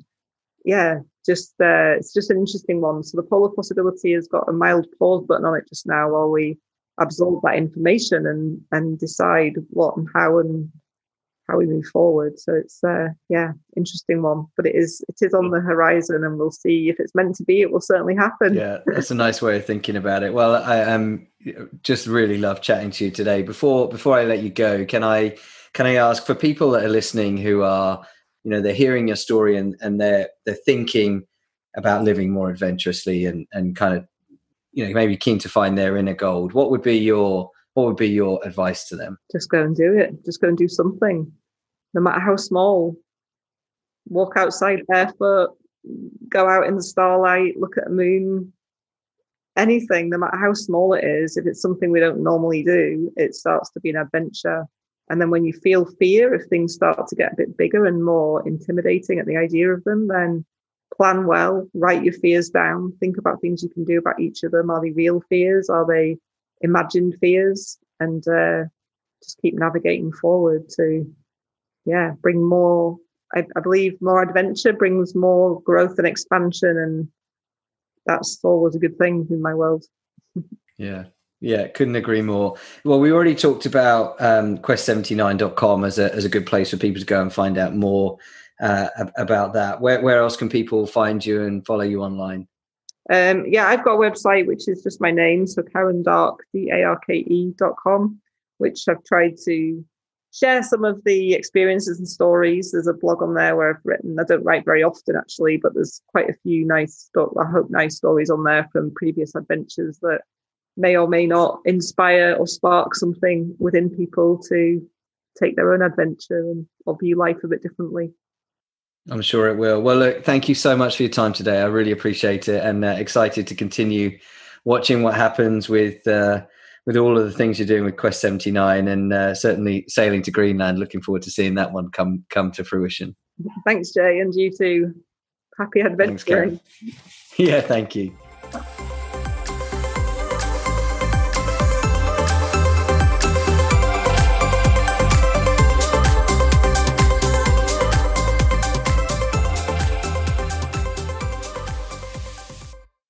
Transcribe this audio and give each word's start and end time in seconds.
yeah, 0.68 1.00
just 1.26 1.54
uh, 1.62 1.96
it's 1.96 2.14
just 2.14 2.30
an 2.30 2.38
interesting 2.38 2.82
one. 2.82 3.02
So 3.02 3.16
the 3.16 3.24
polar 3.24 3.50
possibility 3.50 4.12
has 4.14 4.28
got 4.28 4.50
a 4.50 4.52
mild 4.52 4.86
pause 5.00 5.26
button 5.26 5.46
on 5.46 5.58
it 5.58 5.68
just 5.70 5.88
now 5.88 6.12
while 6.12 6.30
we 6.30 6.58
absorb 7.00 7.42
that 7.44 7.56
information 7.56 8.28
and 8.28 8.62
and 8.74 9.00
decide 9.00 9.54
what 9.70 9.96
and 9.96 10.10
how 10.14 10.40
and 10.40 10.70
how 11.48 11.58
we 11.58 11.68
move 11.68 11.86
forward. 11.86 12.38
So 12.38 12.54
it's 12.54 12.84
uh, 12.84 13.08
yeah, 13.30 13.54
interesting 13.78 14.22
one. 14.22 14.48
But 14.58 14.66
it 14.68 14.76
is 14.76 15.02
it 15.08 15.16
is 15.22 15.34
on 15.34 15.52
the 15.52 15.62
horizon, 15.62 16.26
and 16.26 16.38
we'll 16.38 16.52
see 16.52 16.90
if 16.90 17.00
it's 17.00 17.16
meant 17.16 17.36
to 17.36 17.46
be. 17.46 17.62
It 17.62 17.72
will 17.72 17.80
certainly 17.80 18.16
happen. 18.16 18.54
Yeah, 18.54 18.80
that's 18.88 19.10
a 19.10 19.16
nice 19.16 19.42
way 19.42 19.56
of 19.56 19.66
thinking 19.66 19.96
about 19.96 20.24
it. 20.24 20.34
Well, 20.34 20.54
I 20.54 20.82
um 20.82 21.28
just 21.82 22.08
really 22.08 22.38
love 22.38 22.62
chatting 22.62 22.92
to 22.92 23.06
you 23.06 23.12
today. 23.12 23.42
Before 23.42 23.88
before 23.88 24.20
I 24.20 24.26
let 24.26 24.44
you 24.44 24.50
go, 24.50 24.84
can 24.84 25.06
I 25.06 25.38
can 25.72 25.86
I 25.86 25.96
ask 25.96 26.26
for 26.26 26.36
people 26.36 26.72
that 26.72 26.84
are 26.84 26.90
listening 26.90 27.38
who 27.38 27.62
are 27.62 28.06
you 28.48 28.52
know 28.52 28.62
they're 28.62 28.74
hearing 28.74 29.10
your 29.10 29.18
story 29.18 29.58
and 29.58 29.76
and 29.82 30.00
they're 30.00 30.30
they're 30.46 30.56
thinking 30.56 31.28
about 31.76 32.06
living 32.06 32.32
more 32.32 32.50
adventurously 32.50 33.26
and 33.26 33.46
and 33.52 33.76
kind 33.76 33.98
of 33.98 34.08
you 34.72 34.88
know 34.88 34.94
maybe 34.94 35.18
keen 35.18 35.38
to 35.40 35.50
find 35.50 35.78
their 35.78 35.98
inner 35.98 36.14
gold. 36.14 36.54
What 36.54 36.72
would 36.72 36.82
be 36.82 36.98
your 36.98 37.52
what 37.74 37.88
would 37.88 37.98
be 37.98 38.08
your 38.08 38.40
advice 38.46 38.88
to 38.88 38.96
them? 38.96 39.18
Just 39.34 39.50
go 39.50 39.62
and 39.62 39.76
do 39.76 39.98
it. 39.98 40.24
Just 40.24 40.40
go 40.40 40.48
and 40.48 40.58
do 40.58 40.70
something. 40.70 41.30
No 41.94 42.00
matter 42.00 42.22
how 42.22 42.38
small. 42.38 42.96
Walk 44.08 44.38
outside 44.38 44.80
barefoot. 44.88 45.50
Go 46.30 46.48
out 46.48 46.68
in 46.68 46.78
the 46.78 46.84
starlight. 46.84 47.60
Look 47.60 47.78
at 47.78 47.88
a 47.88 47.90
moon. 47.90 48.54
Anything 49.58 50.10
no 50.10 50.20
matter 50.20 50.38
how 50.38 50.54
small 50.54 50.94
it 50.94 51.04
is 51.04 51.36
if 51.36 51.46
it's 51.46 51.62
something 51.62 51.92
we 51.92 52.00
don't 52.00 52.24
normally 52.24 52.64
do 52.64 53.12
it 53.18 53.36
starts 53.36 53.72
to 53.72 53.82
be 53.82 53.90
an 53.90 53.98
adventure 53.98 54.66
and 55.10 55.22
then 55.22 55.30
when 55.30 55.46
you 55.46 55.54
feel 55.54 55.86
fear, 55.86 56.34
if 56.34 56.48
things 56.48 56.74
start 56.74 57.08
to 57.08 57.16
get 57.16 57.34
a 57.34 57.38
bit 57.38 57.58
bigger 57.58 57.86
and 57.86 58.04
more 58.04 58.46
intimidating 58.48 59.20
at 59.20 59.26
the 59.26 59.38
idea 59.38 59.72
of 59.72 59.84
them, 59.84 60.08
then 60.08 60.46
plan 60.96 61.26
well, 61.26 61.68
write 61.74 62.04
your 62.04 62.14
fears 62.14 62.50
down, 62.50 62.94
think 63.00 63.18
about 63.18 63.40
things 63.40 63.64
you 63.64 63.70
can 63.70 63.86
do 63.86 63.98
about 63.98 64.20
each 64.20 64.44
of 64.44 64.52
them. 64.52 64.70
Are 64.70 64.82
they 64.82 64.92
real 64.92 65.22
fears? 65.30 65.70
Are 65.70 65.86
they 65.86 66.18
imagined 66.62 67.16
fears? 67.20 67.78
And 68.00 68.28
uh, 68.28 68.66
just 69.24 69.42
keep 69.42 69.56
navigating 69.58 70.12
forward 70.12 70.70
to, 70.78 71.06
yeah, 71.86 72.12
bring 72.22 72.44
more. 72.44 72.98
I, 73.34 73.46
I 73.56 73.60
believe 73.60 74.02
more 74.02 74.22
adventure 74.22 74.74
brings 74.74 75.16
more 75.16 75.62
growth 75.62 75.98
and 75.98 76.08
expansion, 76.08 76.78
and 76.78 77.08
that's 78.06 78.40
always 78.44 78.76
a 78.76 78.80
good 78.80 78.98
thing 78.98 79.28
in 79.30 79.42
my 79.42 79.54
world. 79.54 79.86
yeah, 80.78 81.06
yeah, 81.40 81.68
couldn't 81.68 81.96
agree 81.96 82.22
more. 82.22 82.56
Well, 82.84 83.00
we 83.00 83.12
already 83.12 83.36
talked 83.36 83.66
about 83.66 84.20
um, 84.22 84.58
quest79.com 84.58 85.84
as 85.84 86.00
a, 86.00 86.14
as 86.14 86.26
a 86.26 86.30
good 86.30 86.46
place 86.46 86.72
for 86.72 86.78
people 86.78 87.00
to 87.00 87.06
go 87.06 87.22
and 87.22 87.32
find 87.32 87.58
out 87.58 87.76
more 87.76 88.18
uh, 88.60 88.88
about 89.18 89.54
that. 89.54 89.80
Where, 89.80 90.02
where 90.02 90.20
else 90.20 90.36
can 90.36 90.50
people 90.50 90.88
find 90.88 91.24
you 91.24 91.44
and 91.44 91.66
follow 91.66 91.84
you 91.84 92.02
online? 92.02 92.48
Um, 93.10 93.46
yeah, 93.48 93.68
I've 93.68 93.86
got 93.86 93.96
a 93.96 93.98
website 93.98 94.48
which 94.48 94.68
is 94.68 94.84
just 94.84 95.00
my 95.00 95.12
name, 95.12 95.48
so 95.48 95.64
Karen 95.64 96.04
Darke, 96.04 96.44
D 96.54 96.70
A 96.74 96.84
R 96.84 97.00
K 97.08 97.18
E 97.18 97.54
dot 97.58 97.76
com, 97.82 98.20
which 98.58 98.84
I've 98.90 99.04
tried 99.06 99.38
to 99.46 99.86
share 100.34 100.62
some 100.62 100.84
of 100.84 101.02
the 101.06 101.34
experiences 101.34 102.00
and 102.00 102.08
stories. 102.08 102.72
There's 102.72 102.88
a 102.88 102.94
blog 102.94 103.22
on 103.22 103.34
there 103.34 103.56
where 103.56 103.70
I've 103.70 103.86
written, 103.86 104.18
I 104.20 104.24
don't 104.24 104.44
write 104.44 104.66
very 104.66 104.84
often 104.84 105.16
actually, 105.16 105.58
but 105.58 105.74
there's 105.74 106.02
quite 106.08 106.30
a 106.30 106.38
few 106.44 106.66
nice, 106.66 107.10
I 107.18 107.46
hope, 107.50 107.70
nice 107.70 107.96
stories 107.96 108.30
on 108.30 108.44
there 108.44 108.68
from 108.74 108.94
previous 108.94 109.36
adventures 109.36 110.00
that 110.02 110.22
may 110.78 110.96
or 110.96 111.08
may 111.08 111.26
not 111.26 111.60
inspire 111.66 112.36
or 112.40 112.48
spark 112.48 112.96
something 112.96 113.56
within 113.60 113.90
people 113.90 114.40
to 114.50 114.82
take 115.38 115.56
their 115.56 115.74
own 115.74 115.82
adventure 115.82 116.40
and 116.40 116.68
or 116.86 116.98
view 116.98 117.18
life 117.18 117.38
a 117.44 117.48
bit 117.48 117.62
differently. 117.62 118.12
I'm 119.10 119.22
sure 119.22 119.48
it 119.48 119.58
will. 119.58 119.82
Well, 119.82 119.98
look, 119.98 120.26
thank 120.26 120.50
you 120.50 120.56
so 120.56 120.76
much 120.76 120.98
for 120.98 121.04
your 121.04 121.12
time 121.12 121.34
today. 121.34 121.62
I 121.62 121.66
really 121.66 121.92
appreciate 121.92 122.50
it, 122.50 122.64
and 122.64 122.84
uh, 122.84 122.90
excited 122.90 123.48
to 123.48 123.56
continue 123.56 124.18
watching 124.66 125.02
what 125.02 125.14
happens 125.14 125.70
with 125.70 126.06
uh, 126.08 126.46
with 126.86 126.98
all 126.98 127.18
of 127.18 127.26
the 127.26 127.32
things 127.32 127.58
you're 127.58 127.68
doing 127.68 127.86
with 127.86 127.98
Quest 127.98 128.20
79, 128.22 128.88
and 128.88 129.14
uh, 129.14 129.34
certainly 129.34 129.86
sailing 129.88 130.22
to 130.24 130.32
Greenland. 130.32 130.80
Looking 130.80 131.02
forward 131.02 131.22
to 131.24 131.32
seeing 131.32 131.56
that 131.56 131.72
one 131.72 131.90
come 131.90 132.26
come 132.30 132.52
to 132.54 132.66
fruition. 132.66 133.16
Thanks, 133.66 133.92
Jay, 133.92 134.20
and 134.20 134.34
you 134.34 134.52
too. 134.52 134.94
Happy 135.58 135.82
adventuring. 135.82 136.60
Thanks, 136.82 137.38
yeah, 137.38 137.62
thank 137.62 137.96
you. 137.96 138.14